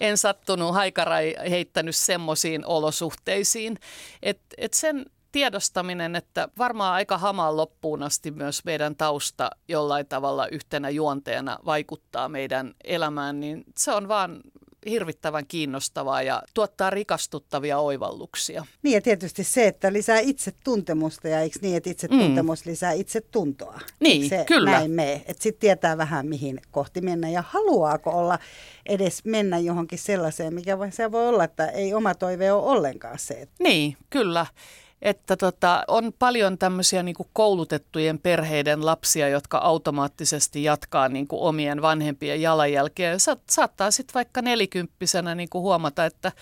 en 0.00 0.18
sattunut 0.18 0.74
haikarai 0.74 1.34
heittänyt 1.50 1.96
semmoisiin 1.96 2.66
olosuhteisiin. 2.66 3.78
Että 4.22 4.54
et 4.58 4.74
sen 4.74 5.06
tiedostaminen, 5.32 6.16
että 6.16 6.48
varmaan 6.58 6.94
aika 6.94 7.18
hamaan 7.18 7.56
loppuun 7.56 8.02
asti 8.02 8.30
myös 8.30 8.64
meidän 8.64 8.96
tausta 8.96 9.50
jollain 9.68 10.06
tavalla 10.06 10.46
yhtenä 10.46 10.90
juonteena 10.90 11.58
vaikuttaa 11.64 12.28
meidän 12.28 12.74
elämään, 12.84 13.40
niin 13.40 13.64
se 13.76 13.92
on 13.92 14.08
vaan 14.08 14.40
hirvittävän 14.86 15.46
kiinnostavaa 15.46 16.22
ja 16.22 16.42
tuottaa 16.54 16.90
rikastuttavia 16.90 17.78
oivalluksia. 17.78 18.64
Niin 18.82 18.94
ja 18.94 19.00
tietysti 19.00 19.44
se, 19.44 19.66
että 19.66 19.92
lisää 19.92 20.18
itsetuntemusta 20.18 21.28
ja 21.28 21.40
eikö 21.40 21.58
niin, 21.62 21.76
että 21.76 21.90
itsetuntemus 21.90 22.64
mm. 22.64 22.70
lisää 22.70 22.92
itsetuntoa. 22.92 23.80
Niin, 24.00 24.28
se 24.28 24.44
kyllä. 24.48 24.70
näin 24.70 24.90
mee, 24.90 25.22
että 25.26 25.42
sitten 25.42 25.60
tietää 25.60 25.98
vähän 25.98 26.26
mihin 26.26 26.60
kohti 26.70 27.00
mennä 27.00 27.28
ja 27.28 27.44
haluaako 27.48 28.10
olla 28.10 28.38
edes 28.86 29.24
mennä 29.24 29.58
johonkin 29.58 29.98
sellaiseen, 29.98 30.54
mikä 30.54 30.78
voi, 30.78 30.92
se 30.92 31.12
voi 31.12 31.28
olla, 31.28 31.44
että 31.44 31.66
ei 31.66 31.94
oma 31.94 32.14
toive 32.14 32.52
ole 32.52 32.62
ollenkaan 32.62 33.18
se. 33.18 33.48
Niin, 33.58 33.96
kyllä 34.10 34.46
että 35.02 35.36
tota, 35.36 35.84
on 35.88 36.12
paljon 36.18 36.58
tämmöisiä 36.58 37.02
niin 37.02 37.14
koulutettujen 37.32 38.18
perheiden 38.18 38.86
lapsia, 38.86 39.28
jotka 39.28 39.58
automaattisesti 39.58 40.64
jatkaa 40.64 41.08
niin 41.08 41.28
kuin 41.28 41.42
omien 41.42 41.82
vanhempien 41.82 42.42
jalanjälkeä. 42.42 43.18
Sa- 43.18 43.36
saattaa 43.50 43.90
sitten 43.90 44.14
vaikka 44.14 44.42
nelikymppisenä 44.42 45.34
niin 45.34 45.48
kuin 45.48 45.62
huomata, 45.62 46.06
että 46.06 46.32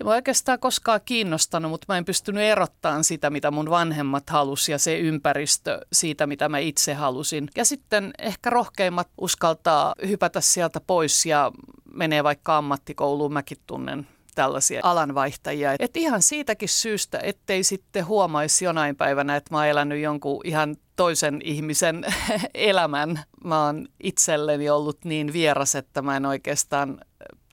ei 0.00 0.04
mä 0.04 0.10
oikeastaan 0.10 0.58
koskaan 0.58 1.00
kiinnostanut, 1.04 1.70
mutta 1.70 1.84
mä 1.88 1.98
en 1.98 2.04
pystynyt 2.04 2.42
erottamaan 2.42 3.04
sitä, 3.04 3.30
mitä 3.30 3.50
mun 3.50 3.70
vanhemmat 3.70 4.30
halusi 4.30 4.72
ja 4.72 4.78
se 4.78 4.98
ympäristö 4.98 5.80
siitä, 5.92 6.26
mitä 6.26 6.48
mä 6.48 6.58
itse 6.58 6.94
halusin. 6.94 7.48
Ja 7.56 7.64
sitten 7.64 8.10
ehkä 8.18 8.50
rohkeimmat 8.50 9.08
uskaltaa 9.18 9.94
hypätä 10.06 10.40
sieltä 10.40 10.80
pois 10.80 11.26
ja 11.26 11.52
menee 11.92 12.24
vaikka 12.24 12.56
ammattikouluun. 12.56 13.32
Mäkin 13.32 13.58
tunnen 13.66 14.06
tällaisia 14.34 14.80
alanvaihtajia. 14.82 15.74
Et 15.78 15.96
ihan 15.96 16.22
siitäkin 16.22 16.68
syystä, 16.68 17.20
ettei 17.22 17.64
sitten 17.64 18.06
huomaisi 18.06 18.64
jonain 18.64 18.96
päivänä, 18.96 19.36
että 19.36 19.54
mä 19.54 19.58
oon 19.58 19.66
elänyt 19.66 20.02
jonkun 20.02 20.40
ihan 20.44 20.76
toisen 20.96 21.40
ihmisen 21.44 22.04
elämän. 22.54 23.20
Mä 23.44 23.64
oon 23.64 23.88
itselleni 24.02 24.70
ollut 24.70 25.04
niin 25.04 25.32
vieras, 25.32 25.74
että 25.74 26.02
mä 26.02 26.16
en 26.16 26.26
oikeastaan 26.26 27.00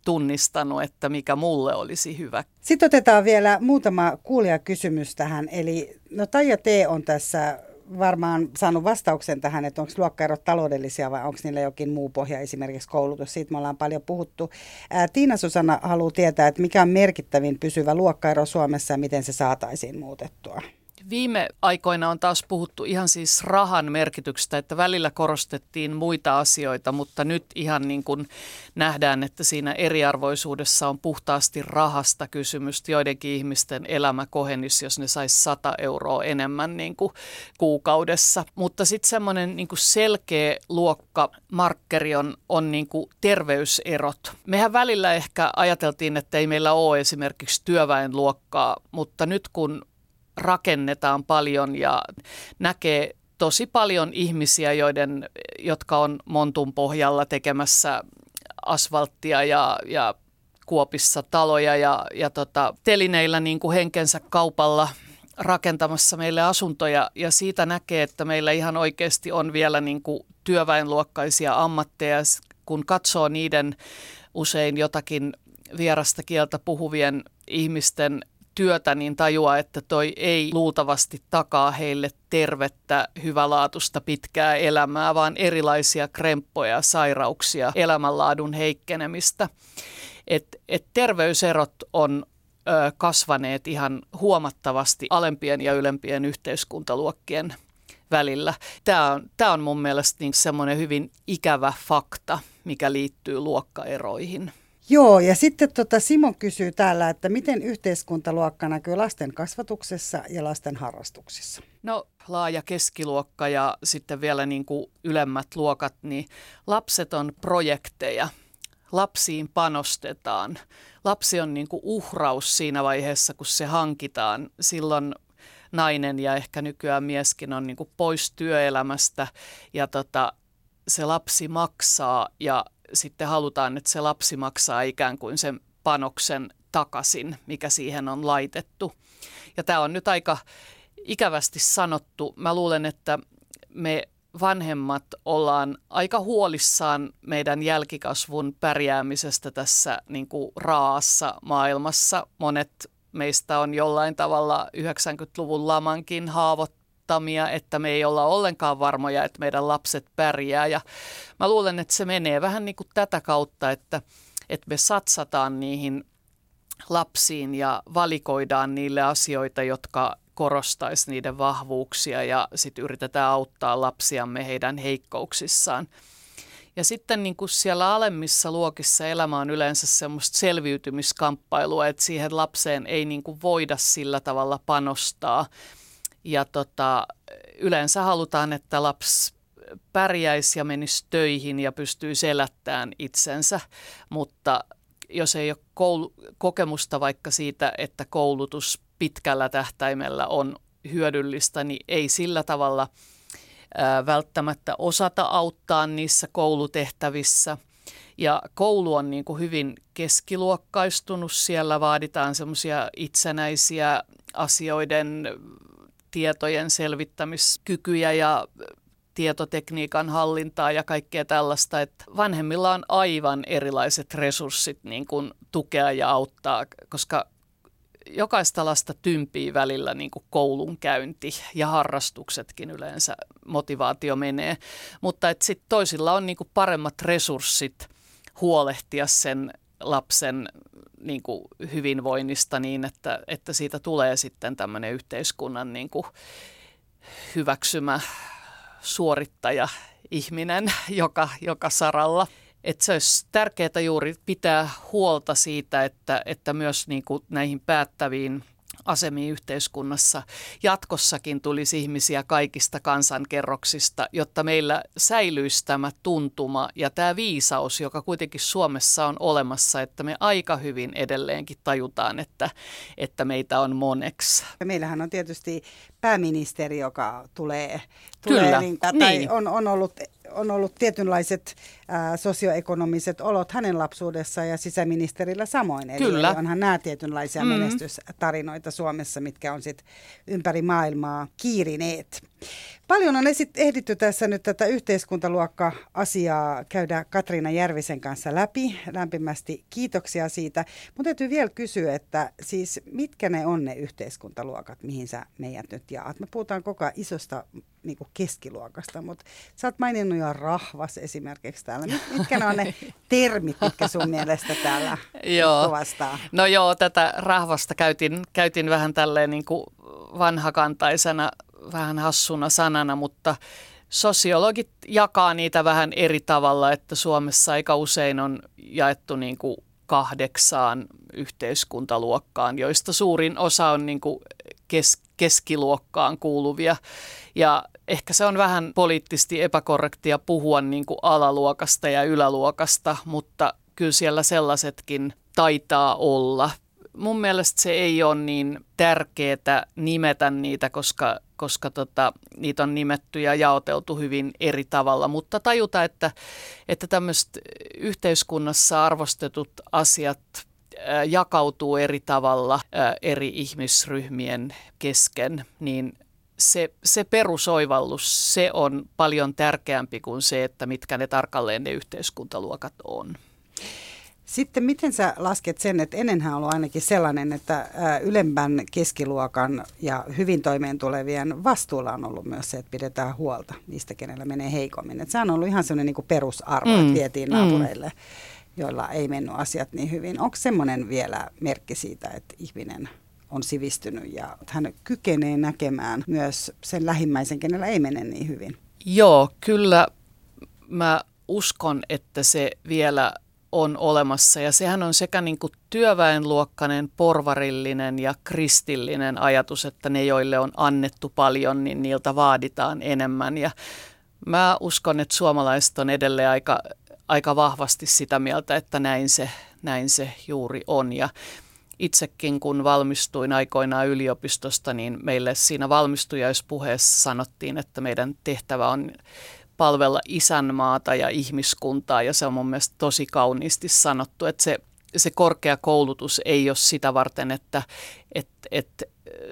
tunnistanut, 0.05 0.84
että 0.84 1.09
mikä 1.09 1.36
mulle 1.36 1.75
olisi 1.75 2.17
hyvä. 2.17 2.43
Sitten 2.61 2.86
otetaan 2.86 3.23
vielä 3.23 3.57
muutama 3.61 4.17
kuulijakysymys 4.23 5.15
tähän. 5.15 5.49
Eli 5.51 5.99
no 6.11 6.25
Taija 6.25 6.57
T. 6.57 6.65
on 6.88 7.03
tässä 7.03 7.59
varmaan 7.99 8.49
saanut 8.57 8.83
vastauksen 8.83 9.41
tähän, 9.41 9.65
että 9.65 9.81
onko 9.81 9.93
luokkaerot 9.97 10.43
taloudellisia 10.43 11.11
vai 11.11 11.23
onko 11.23 11.39
niillä 11.43 11.59
jokin 11.59 11.89
muu 11.89 12.09
pohja, 12.09 12.39
esimerkiksi 12.39 12.89
koulutus. 12.89 13.33
Siitä 13.33 13.51
me 13.51 13.57
ollaan 13.57 13.77
paljon 13.77 14.01
puhuttu. 14.05 14.49
Ää, 14.89 15.07
Tiina 15.07 15.37
Susanna 15.37 15.79
haluaa 15.83 16.11
tietää, 16.11 16.47
että 16.47 16.61
mikä 16.61 16.81
on 16.81 16.89
merkittävin 16.89 17.59
pysyvä 17.59 17.95
luokkaero 17.95 18.45
Suomessa 18.45 18.93
ja 18.93 18.97
miten 18.97 19.23
se 19.23 19.33
saataisiin 19.33 19.99
muutettua. 19.99 20.61
Viime 21.09 21.47
aikoina 21.61 22.09
on 22.09 22.19
taas 22.19 22.43
puhuttu 22.47 22.83
ihan 22.83 23.07
siis 23.07 23.43
rahan 23.43 23.91
merkityksestä, 23.91 24.57
että 24.57 24.77
välillä 24.77 25.11
korostettiin 25.11 25.95
muita 25.95 26.39
asioita, 26.39 26.91
mutta 26.91 27.23
nyt 27.25 27.45
ihan 27.55 27.87
niin 27.87 28.03
kuin 28.03 28.29
nähdään, 28.75 29.23
että 29.23 29.43
siinä 29.43 29.71
eriarvoisuudessa 29.71 30.89
on 30.89 30.99
puhtaasti 30.99 31.61
rahasta 31.61 32.27
kysymys. 32.27 32.83
Joidenkin 32.87 33.31
ihmisten 33.31 33.85
elämä 33.85 34.25
kohenisi, 34.25 34.85
jos 34.85 34.99
ne 34.99 35.07
saisi 35.07 35.43
100 35.43 35.73
euroa 35.77 36.23
enemmän 36.23 36.77
niin 36.77 36.95
kuin 36.95 37.13
kuukaudessa. 37.57 38.45
Mutta 38.55 38.85
sitten 38.85 39.09
semmoinen 39.09 39.55
niin 39.55 39.67
kuin 39.67 39.79
selkeä 39.79 40.57
luokkamarkkeri 40.69 42.15
on, 42.15 42.37
on 42.49 42.71
niin 42.71 42.87
kuin 42.87 43.09
terveyserot. 43.21 44.31
Mehän 44.47 44.73
välillä 44.73 45.13
ehkä 45.13 45.49
ajateltiin, 45.55 46.17
että 46.17 46.37
ei 46.37 46.47
meillä 46.47 46.73
ole 46.73 46.99
esimerkiksi 46.99 47.61
työväenluokkaa, 47.65 48.77
mutta 48.91 49.25
nyt 49.25 49.49
kun 49.53 49.81
rakennetaan 50.41 51.23
paljon 51.23 51.75
ja 51.75 52.01
näkee 52.59 53.15
tosi 53.37 53.67
paljon 53.67 54.13
ihmisiä, 54.13 54.73
joiden, 54.73 55.29
jotka 55.59 55.97
on 55.97 56.19
montun 56.25 56.73
pohjalla 56.73 57.25
tekemässä 57.25 58.01
asfalttia 58.65 59.43
ja, 59.43 59.79
ja 59.85 60.15
kuopissa 60.65 61.23
taloja 61.23 61.75
ja, 61.75 62.05
ja 62.13 62.29
tota, 62.29 62.73
telineillä 62.83 63.39
niin 63.39 63.59
kuin 63.59 63.75
henkensä 63.75 64.19
kaupalla 64.29 64.89
rakentamassa 65.37 66.17
meille 66.17 66.41
asuntoja. 66.41 67.11
Ja 67.15 67.31
siitä 67.31 67.65
näkee, 67.65 68.03
että 68.03 68.25
meillä 68.25 68.51
ihan 68.51 68.77
oikeasti 68.77 69.31
on 69.31 69.53
vielä 69.53 69.81
niin 69.81 70.01
kuin 70.01 70.25
työväenluokkaisia 70.43 71.53
ammatteja, 71.53 72.17
kun 72.65 72.85
katsoo 72.85 73.27
niiden 73.27 73.75
usein 74.33 74.77
jotakin 74.77 75.33
vierasta 75.77 76.23
kieltä 76.23 76.59
puhuvien 76.59 77.23
ihmisten 77.47 78.21
työtä, 78.55 78.95
niin 78.95 79.15
tajuaa, 79.15 79.57
että 79.57 79.81
toi 79.81 80.13
ei 80.15 80.49
luultavasti 80.53 81.21
takaa 81.29 81.71
heille 81.71 82.09
tervettä, 82.29 83.07
hyvälaatusta 83.23 84.01
pitkää 84.01 84.55
elämää, 84.55 85.15
vaan 85.15 85.37
erilaisia 85.37 86.07
kremppoja, 86.07 86.81
sairauksia, 86.81 87.71
elämänlaadun 87.75 88.53
heikkenemistä. 88.53 89.49
Et, 90.27 90.47
et 90.69 90.85
terveyserot 90.93 91.73
on 91.93 92.25
ö, 92.67 92.91
kasvaneet 92.97 93.67
ihan 93.67 94.01
huomattavasti 94.19 95.07
alempien 95.09 95.61
ja 95.61 95.73
ylempien 95.73 96.25
yhteiskuntaluokkien 96.25 97.55
välillä. 98.11 98.53
Tämä 98.83 99.11
on, 99.11 99.29
tämä 99.37 99.53
on 99.53 99.61
mun 99.61 99.81
mielestä 99.81 100.17
niin 100.19 100.33
semmoinen 100.33 100.77
hyvin 100.77 101.11
ikävä 101.27 101.73
fakta, 101.87 102.39
mikä 102.63 102.91
liittyy 102.91 103.39
luokkaeroihin. 103.39 104.53
Joo, 104.89 105.19
ja 105.19 105.36
sitten 105.36 105.73
tota 105.73 105.99
Simo 105.99 106.34
kysyy 106.34 106.71
täällä, 106.71 107.09
että 107.09 107.29
miten 107.29 107.61
yhteiskuntaluokka 107.61 108.69
näkyy 108.69 108.95
lasten 108.95 109.34
kasvatuksessa 109.34 110.23
ja 110.29 110.43
lasten 110.43 110.75
harrastuksissa? 110.75 111.61
No 111.84 112.07
laaja 112.27 112.61
keskiluokka 112.61 113.47
ja 113.47 113.77
sitten 113.84 114.21
vielä 114.21 114.45
niin 114.45 114.65
kuin 114.65 114.91
ylemmät 115.03 115.47
luokat, 115.55 115.95
niin 116.01 116.25
lapset 116.67 117.13
on 117.13 117.34
projekteja. 117.41 118.29
Lapsiin 118.91 119.49
panostetaan. 119.53 120.59
Lapsi 121.03 121.41
on 121.41 121.53
niin 121.53 121.67
kuin 121.67 121.82
uhraus 121.84 122.57
siinä 122.57 122.84
vaiheessa, 122.84 123.34
kun 123.34 123.45
se 123.45 123.65
hankitaan. 123.65 124.49
Silloin 124.59 125.15
nainen 125.71 126.19
ja 126.19 126.36
ehkä 126.36 126.61
nykyään 126.61 127.03
mieskin 127.03 127.53
on 127.53 127.67
niin 127.67 127.77
kuin 127.77 127.89
pois 127.97 128.32
työelämästä 128.32 129.27
ja 129.73 129.88
tota, 129.88 130.34
se 130.88 131.05
lapsi 131.05 131.47
maksaa 131.47 132.29
ja 132.39 132.65
sitten 132.93 133.27
halutaan, 133.27 133.77
että 133.77 133.89
se 133.89 134.01
lapsi 134.01 134.37
maksaa 134.37 134.81
ikään 134.81 135.17
kuin 135.17 135.37
sen 135.37 135.59
panoksen 135.83 136.53
takaisin, 136.71 137.37
mikä 137.45 137.69
siihen 137.69 138.07
on 138.07 138.27
laitettu. 138.27 138.93
Ja 139.57 139.63
tämä 139.63 139.79
on 139.79 139.93
nyt 139.93 140.07
aika 140.07 140.37
ikävästi 141.03 141.59
sanottu. 141.59 142.33
Mä 142.35 142.55
luulen, 142.55 142.85
että 142.85 143.19
me 143.69 144.03
vanhemmat 144.41 145.03
ollaan 145.25 145.77
aika 145.89 146.19
huolissaan 146.19 147.13
meidän 147.21 147.63
jälkikasvun 147.63 148.55
pärjäämisestä 148.59 149.51
tässä 149.51 150.01
niin 150.09 150.27
kuin 150.27 150.51
raassa 150.55 151.35
maailmassa. 151.41 152.27
Monet 152.37 152.91
meistä 153.11 153.59
on 153.59 153.73
jollain 153.73 154.15
tavalla 154.15 154.67
90-luvun 154.77 155.67
lamankin 155.67 156.29
haavot 156.29 156.80
loputtamia, 157.12 157.49
että 157.49 157.80
me 157.80 157.89
ei 157.89 158.05
olla 158.05 158.26
ollenkaan 158.26 158.80
varmoja, 158.80 159.24
että 159.24 159.39
meidän 159.39 159.68
lapset 159.68 160.05
pärjää. 160.16 160.68
Ja 160.68 160.82
mä 161.39 161.49
luulen, 161.49 161.80
että 161.80 161.93
se 161.93 162.05
menee 162.05 162.41
vähän 162.41 162.66
niin 162.66 162.76
kuin 162.76 162.88
tätä 162.93 163.22
kautta, 163.22 163.72
että, 163.72 164.01
että 164.49 164.66
me 164.70 164.78
satsataan 164.78 165.59
niihin 165.59 166.03
lapsiin 166.89 167.55
ja 167.55 167.84
valikoidaan 167.93 168.76
niille 168.76 169.01
asioita, 169.01 169.64
jotka 169.64 170.16
korostaisi 170.34 171.12
niiden 171.12 171.38
vahvuuksia 171.38 172.24
ja 172.24 172.47
sitten 172.55 172.84
yritetään 172.84 173.30
auttaa 173.30 173.82
lapsiamme 173.82 174.45
heidän 174.47 174.78
heikkouksissaan. 174.78 175.88
Ja 176.76 176.84
sitten 176.84 177.24
niin 177.24 177.36
kuin 177.36 177.49
siellä 177.49 177.95
alemmissa 177.95 178.51
luokissa 178.51 179.07
elämä 179.07 179.39
on 179.39 179.49
yleensä 179.49 179.88
semmoista 179.88 180.38
selviytymiskamppailua, 180.38 181.88
että 181.88 182.03
siihen 182.03 182.38
lapseen 182.38 182.88
ei 182.88 183.05
niin 183.05 183.24
kuin 183.24 183.41
voida 183.43 183.78
sillä 183.78 184.20
tavalla 184.20 184.59
panostaa– 184.66 185.45
ja 186.24 186.45
tota, 186.45 187.07
yleensä 187.59 188.01
halutaan, 188.01 188.53
että 188.53 188.84
lapsi 188.84 189.34
pärjäisi 189.93 190.59
ja 190.59 190.63
menisi 190.63 191.05
töihin 191.09 191.59
ja 191.59 191.72
pystyy 191.72 192.15
selättämään 192.15 192.91
itsensä, 192.99 193.59
mutta 194.09 194.63
jos 195.09 195.36
ei 195.36 195.51
ole 195.51 195.57
koulu- 195.74 196.13
kokemusta 196.38 196.99
vaikka 196.99 197.32
siitä, 197.32 197.74
että 197.78 198.05
koulutus 198.09 198.82
pitkällä 198.99 199.49
tähtäimellä 199.49 200.28
on 200.28 200.55
hyödyllistä, 200.91 201.63
niin 201.63 201.86
ei 201.88 202.09
sillä 202.09 202.43
tavalla 202.43 202.88
ää, 203.78 204.05
välttämättä 204.05 204.76
osata 204.78 205.22
auttaa 205.22 205.88
niissä 205.88 206.28
koulutehtävissä. 206.32 207.57
Ja 208.17 208.41
koulu 208.53 208.95
on 208.95 209.09
niin 209.09 209.26
kuin 209.26 209.39
hyvin 209.39 209.76
keskiluokkaistunut, 209.93 211.32
siellä 211.32 211.80
vaaditaan 211.80 212.36
semmoisia 212.36 212.89
itsenäisiä 212.97 214.03
asioiden 214.34 215.28
tietojen 216.12 216.70
selvittämiskykyjä 216.70 218.12
ja 218.12 218.47
tietotekniikan 219.14 220.09
hallintaa 220.09 220.72
ja 220.72 220.84
kaikkea 220.84 221.26
tällaista, 221.26 221.82
että 221.82 222.05
vanhemmilla 222.18 222.74
on 222.74 222.86
aivan 222.89 223.43
erilaiset 223.47 224.14
resurssit 224.14 224.80
niin 224.84 225.05
kuin 225.05 225.34
tukea 225.51 225.91
ja 225.91 226.09
auttaa, 226.09 226.66
koska 226.89 227.28
jokaista 228.09 228.66
lasta 228.66 228.93
tympii 229.01 229.53
välillä 229.53 229.93
niin 229.93 230.12
kuin 230.12 230.26
koulunkäynti 230.30 231.30
ja 231.55 231.68
harrastuksetkin 231.68 232.72
yleensä 232.72 233.16
motivaatio 233.45 234.16
menee, 234.16 234.57
mutta 235.01 235.28
sitten 235.41 235.66
toisilla 235.70 236.14
on 236.14 236.26
niin 236.26 236.38
kuin 236.38 236.49
paremmat 236.53 237.01
resurssit 237.01 237.89
huolehtia 238.41 239.07
sen 239.07 239.51
lapsen 239.80 240.49
niin 241.03 241.21
kuin 241.21 241.43
hyvinvoinnista 241.73 242.59
niin, 242.59 242.85
että, 242.85 243.19
että 243.27 243.53
siitä 243.53 243.79
tulee 243.79 244.17
sitten 244.17 244.55
tämmöinen 244.55 244.93
yhteiskunnan 244.93 245.73
niin 245.73 245.89
kuin 245.89 246.05
hyväksymä 247.35 247.99
suorittaja 248.81 249.67
ihminen 250.11 250.73
joka, 250.89 251.29
joka 251.41 251.69
saralla. 251.69 252.27
Että 252.63 252.85
se 252.85 252.93
olisi 252.93 253.27
tärkeää 253.31 253.79
juuri 253.85 254.15
pitää 254.25 254.69
huolta 254.91 255.35
siitä, 255.35 255.85
että, 255.85 256.21
että 256.25 256.53
myös 256.53 256.87
niin 256.87 257.03
kuin 257.03 257.23
näihin 257.29 257.59
päättäviin 257.59 258.43
asemiin 258.86 259.32
yhteiskunnassa 259.32 260.23
jatkossakin 260.63 261.41
tulisi 261.41 261.79
ihmisiä 261.79 262.23
kaikista 262.23 262.79
kansankerroksista, 262.79 264.07
jotta 264.11 264.43
meillä 264.43 264.84
säilyisi 264.97 265.65
tämä 265.65 265.91
tuntuma 266.03 266.69
ja 266.75 266.89
tämä 266.89 267.15
viisaus, 267.15 267.82
joka 267.82 268.01
kuitenkin 268.01 268.41
Suomessa 268.41 269.05
on 269.05 269.15
olemassa, 269.19 269.82
että 269.82 270.03
me 270.03 270.15
aika 270.19 270.57
hyvin 270.57 270.91
edelleenkin 270.95 271.57
tajutaan, 271.63 272.19
että, 272.19 272.49
että 272.97 273.25
meitä 273.25 273.59
on 273.59 273.75
moneksi. 273.75 274.43
Meillähän 274.63 275.01
on 275.01 275.09
tietysti 275.09 275.63
pääministeri, 276.01 276.79
joka 276.79 277.29
tulee, 277.34 277.82
tulee 278.21 278.43
Kyllä, 278.43 278.59
niin, 278.59 278.79
tai 278.79 278.93
niin. 278.93 279.32
On, 279.32 279.47
on 279.47 279.67
ollut 279.67 279.93
on 280.32 280.51
ollut 280.51 280.75
tietynlaiset 280.75 281.55
ää, 281.91 282.17
sosioekonomiset 282.17 283.21
olot 283.21 283.51
hänen 283.51 283.79
lapsuudessaan 283.79 284.49
ja 284.49 284.57
sisäministerillä 284.57 285.45
samoin. 285.45 285.89
Eli, 285.89 286.05
Kyllä. 286.05 286.33
Onhan 286.37 286.59
nämä 286.59 286.79
tietynlaisia 286.79 287.43
mm. 287.43 287.47
menestystarinoita 287.47 288.71
Suomessa, 288.71 289.21
mitkä 289.21 289.53
on 289.53 289.61
sitten 289.61 289.87
ympäri 290.27 290.61
maailmaa 290.61 291.27
kiirineet. 291.37 292.21
Paljon 292.87 293.15
on 293.15 293.27
esit- 293.27 293.57
ehditty 293.57 293.95
tässä 293.95 294.27
nyt 294.27 294.43
tätä 294.43 294.65
yhteiskuntaluokka-asiaa 294.65 296.63
käydä 296.63 297.05
Katriina 297.09 297.51
Järvisen 297.51 298.01
kanssa 298.01 298.35
läpi. 298.35 298.79
Lämpimästi 298.93 299.65
kiitoksia 299.69 300.29
siitä. 300.29 300.65
Mutta 300.97 301.03
täytyy 301.03 301.29
vielä 301.29 301.49
kysyä, 301.49 301.95
että 301.95 302.31
siis 302.41 302.79
mitkä 302.91 303.29
ne 303.29 303.45
on 303.45 303.65
ne 303.65 303.73
yhteiskuntaluokat, 303.73 304.83
mihin 304.83 305.07
sä 305.07 305.25
meidät 305.37 305.71
nyt 305.71 305.91
jaat? 305.91 306.19
Me 306.19 306.27
puhutaan 306.31 306.63
koko 306.63 306.83
ajan 306.83 306.93
isosta 306.95 307.43
niin 307.83 307.97
keskiluokasta, 308.13 309.01
mutta 309.01 309.25
sä 309.55 309.67
oot 309.67 309.79
maininnut 309.79 310.19
jo 310.19 310.33
rahvas 310.33 310.97
esimerkiksi 310.97 311.65
täällä. 311.65 311.80
Mitkä 312.17 312.39
ne 312.39 312.45
on 312.45 312.55
ne 312.55 312.73
termit, 313.09 313.57
mitkä 313.61 313.88
sun 313.88 314.09
mielestä 314.09 314.55
täällä 314.63 314.97
joo. 315.39 315.65
kuvastaa? 315.65 316.19
No 316.32 316.45
joo, 316.45 316.75
tätä 316.75 317.13
rahvasta 317.17 317.75
käytin, 317.75 318.21
käytin 318.34 318.69
vähän 318.69 318.93
tälleen 318.93 319.29
niin 319.29 319.45
kuin 319.45 319.63
vanhakantaisena 320.19 321.32
vähän 321.71 321.99
hassuna 321.99 322.49
sanana, 322.49 322.95
mutta 322.95 323.36
sosiologit 323.89 324.69
jakaa 324.88 325.34
niitä 325.34 325.63
vähän 325.63 325.93
eri 325.95 326.19
tavalla, 326.19 326.71
että 326.71 326.95
Suomessa 326.95 327.51
aika 327.51 327.75
usein 327.75 328.19
on 328.19 328.39
jaettu 328.57 329.15
niin 329.15 329.38
kuin 329.38 329.57
kahdeksaan 329.86 330.86
yhteiskuntaluokkaan, 331.13 332.59
joista 332.59 332.93
suurin 332.93 333.38
osa 333.38 333.67
on 333.67 333.86
niin 333.86 334.01
kuin 334.01 334.19
kes- 334.67 335.01
keskiluokkaan 335.17 336.17
kuuluvia. 336.17 336.75
Ja 337.36 337.63
ehkä 337.91 338.13
se 338.13 338.25
on 338.25 338.37
vähän 338.37 338.71
poliittisesti 338.75 339.41
epäkorrektia 339.41 340.19
puhua 340.19 340.61
niin 340.61 340.85
kuin 340.85 340.97
alaluokasta 341.01 341.89
ja 341.89 342.03
yläluokasta, 342.03 342.97
mutta 343.05 343.53
kyllä 343.75 343.91
siellä 343.91 344.23
sellaisetkin 344.23 345.13
taitaa 345.35 345.95
olla. 345.95 346.49
Mun 346.97 347.21
mielestä 347.21 347.61
se 347.61 347.71
ei 347.71 348.03
ole 348.03 348.15
niin 348.15 348.65
tärkeää 348.77 349.65
nimetä 349.75 350.31
niitä, 350.31 350.69
koska, 350.69 351.19
koska 351.35 351.71
tota, 351.71 352.13
niitä 352.37 352.63
on 352.63 352.75
nimetty 352.75 353.21
ja 353.21 353.35
jaoteltu 353.35 353.95
hyvin 353.95 354.31
eri 354.39 354.63
tavalla, 354.63 355.07
mutta 355.07 355.39
tajuta, 355.39 355.83
että, 355.83 356.11
että 356.67 356.87
tämmöiset 356.87 357.29
yhteiskunnassa 357.77 358.85
arvostetut 358.85 359.51
asiat 359.71 360.19
jakautuu 361.07 361.77
eri 361.77 361.99
tavalla 361.99 362.59
eri 363.01 363.31
ihmisryhmien 363.35 364.55
kesken, 364.79 365.45
niin 365.59 365.93
se, 366.41 366.73
se 366.83 367.03
perusoivallus, 367.03 368.33
se 368.33 368.49
on 368.53 368.85
paljon 368.97 369.35
tärkeämpi 369.35 369.99
kuin 369.99 370.21
se, 370.21 370.43
että 370.43 370.65
mitkä 370.65 370.97
ne 370.97 371.07
tarkalleen 371.07 371.63
ne 371.63 371.71
yhteiskuntaluokat 371.71 372.73
on. 372.83 373.15
Sitten 374.25 374.63
miten 374.63 374.93
sä 374.93 375.13
lasket 375.17 375.57
sen, 375.57 375.79
että 375.79 375.97
ennenhän 375.97 376.33
on 376.33 376.37
ollut 376.37 376.53
ainakin 376.53 376.81
sellainen, 376.81 377.33
että 377.33 377.69
ylempän 378.03 378.63
keskiluokan 378.71 379.65
ja 379.81 380.05
hyvin 380.17 380.41
toimeen 380.41 380.77
tulevien 380.77 381.43
vastuulla 381.43 381.93
on 381.93 382.05
ollut 382.05 382.25
myös 382.25 382.51
se, 382.51 382.57
että 382.57 382.71
pidetään 382.71 383.17
huolta 383.17 383.53
niistä, 383.67 383.93
kenellä 383.95 384.25
menee 384.25 384.51
heikommin. 384.51 385.01
Että 385.01 385.11
se 385.11 385.19
on 385.19 385.29
ollut 385.29 385.47
ihan 385.47 385.63
sellainen 385.63 385.93
niin 385.97 386.05
perusarvo, 386.07 386.77
mm. 386.77 386.81
että 386.81 386.93
vietiin 386.93 387.29
mm. 387.29 387.35
naapureille, 387.35 387.91
joilla 388.57 388.89
ei 388.89 389.07
mennyt 389.07 389.35
asiat 389.37 389.73
niin 389.73 389.91
hyvin. 389.91 390.21
Onko 390.21 390.35
semmoinen 390.35 390.89
vielä 390.89 391.27
merkki 391.41 391.75
siitä, 391.75 392.09
että 392.09 392.35
ihminen 392.39 392.89
on 393.32 393.43
sivistynyt 393.43 394.13
ja 394.13 394.38
hän 394.47 394.73
kykenee 394.84 395.38
näkemään 395.38 396.03
myös 396.07 396.51
sen 396.63 396.86
lähimmäisen, 396.86 397.39
kenellä 397.39 397.65
ei 397.65 397.79
mene 397.79 398.03
niin 398.03 398.27
hyvin? 398.27 398.57
Joo, 398.86 399.29
kyllä 399.41 399.88
mä 400.67 401.01
uskon, 401.27 401.84
että 401.89 402.23
se 402.23 402.51
vielä 402.67 403.13
on 403.51 403.77
olemassa. 403.77 404.39
Ja 404.39 404.51
sehän 404.51 404.84
on 404.84 404.93
sekä 404.93 405.21
niin 405.21 405.39
kuin 405.39 405.53
työväenluokkainen, 405.69 406.91
porvarillinen 406.97 407.99
ja 407.99 408.15
kristillinen 408.23 409.17
ajatus, 409.17 409.65
että 409.65 409.89
ne, 409.89 410.05
joille 410.05 410.39
on 410.39 410.51
annettu 410.57 411.11
paljon, 411.15 411.63
niin 411.63 411.82
niiltä 411.82 412.15
vaaditaan 412.15 412.82
enemmän. 412.82 413.38
Ja 413.38 413.51
mä 414.25 414.57
uskon, 414.59 414.99
että 414.99 415.15
suomalaiset 415.15 415.79
on 415.79 415.89
edelleen 415.89 416.29
aika, 416.29 416.59
aika 417.07 417.36
vahvasti 417.36 417.86
sitä 417.86 418.19
mieltä, 418.19 418.55
että 418.55 418.79
näin 418.79 419.09
se, 419.09 419.29
näin 419.61 419.89
se 419.89 420.13
juuri 420.27 420.61
on. 420.67 420.93
Ja 420.93 421.09
itsekin 421.82 422.39
kun 422.39 422.63
valmistuin 422.63 423.34
aikoinaan 423.34 423.88
yliopistosta, 423.88 424.73
niin 424.73 424.99
meille 425.03 425.36
siinä 425.36 425.69
valmistujaispuheessa 425.69 427.01
sanottiin, 427.01 427.57
että 427.57 427.82
meidän 427.82 428.15
tehtävä 428.23 428.69
on 428.69 428.91
palvella 429.57 429.99
isänmaata 430.07 430.95
ja 430.95 431.09
ihmiskuntaa 431.09 432.03
ja 432.03 432.13
se 432.13 432.25
on 432.25 432.34
mun 432.34 432.49
mielestä 432.49 432.75
tosi 432.77 433.05
kauniisti 433.05 433.67
sanottu, 433.67 434.25
että 434.25 434.43
se, 434.43 434.57
se 434.97 435.11
korkeakoulutus 435.11 436.21
ei 436.25 436.49
ole 436.49 436.55
sitä 436.55 436.93
varten, 436.93 437.32
että 437.32 437.63
et, 438.15 438.29
et 438.51 438.84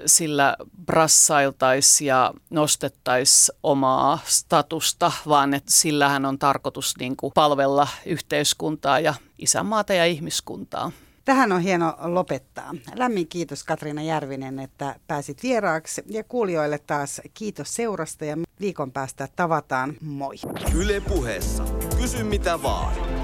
sillä 0.06 0.56
brassailtaisi 0.86 2.06
ja 2.06 2.34
nostettaisi 2.50 3.52
omaa 3.62 4.18
statusta, 4.24 5.12
vaan 5.28 5.54
että 5.54 5.72
sillähän 5.72 6.24
on 6.24 6.38
tarkoitus 6.38 6.94
niin 6.98 7.16
kuin 7.16 7.32
palvella 7.34 7.88
yhteiskuntaa 8.06 9.00
ja 9.00 9.14
isänmaata 9.38 9.94
ja 9.94 10.06
ihmiskuntaa. 10.06 10.92
Tähän 11.24 11.52
on 11.52 11.60
hieno 11.60 11.94
lopettaa. 11.98 12.74
Lämmin 12.94 13.28
kiitos 13.28 13.64
Katriina 13.64 14.02
Järvinen, 14.02 14.58
että 14.58 14.94
pääsit 15.06 15.42
vieraaksi 15.42 16.02
ja 16.06 16.24
kuulijoille 16.24 16.78
taas 16.78 17.20
kiitos 17.34 17.74
seurasta 17.74 18.24
ja 18.24 18.36
viikon 18.60 18.92
päästä 18.92 19.28
tavataan. 19.36 19.96
Moi! 20.00 20.34
Yle 20.74 21.00
puheessa. 21.00 21.64
Kysy 22.00 22.24
mitä 22.24 22.62
vaan. 22.62 23.19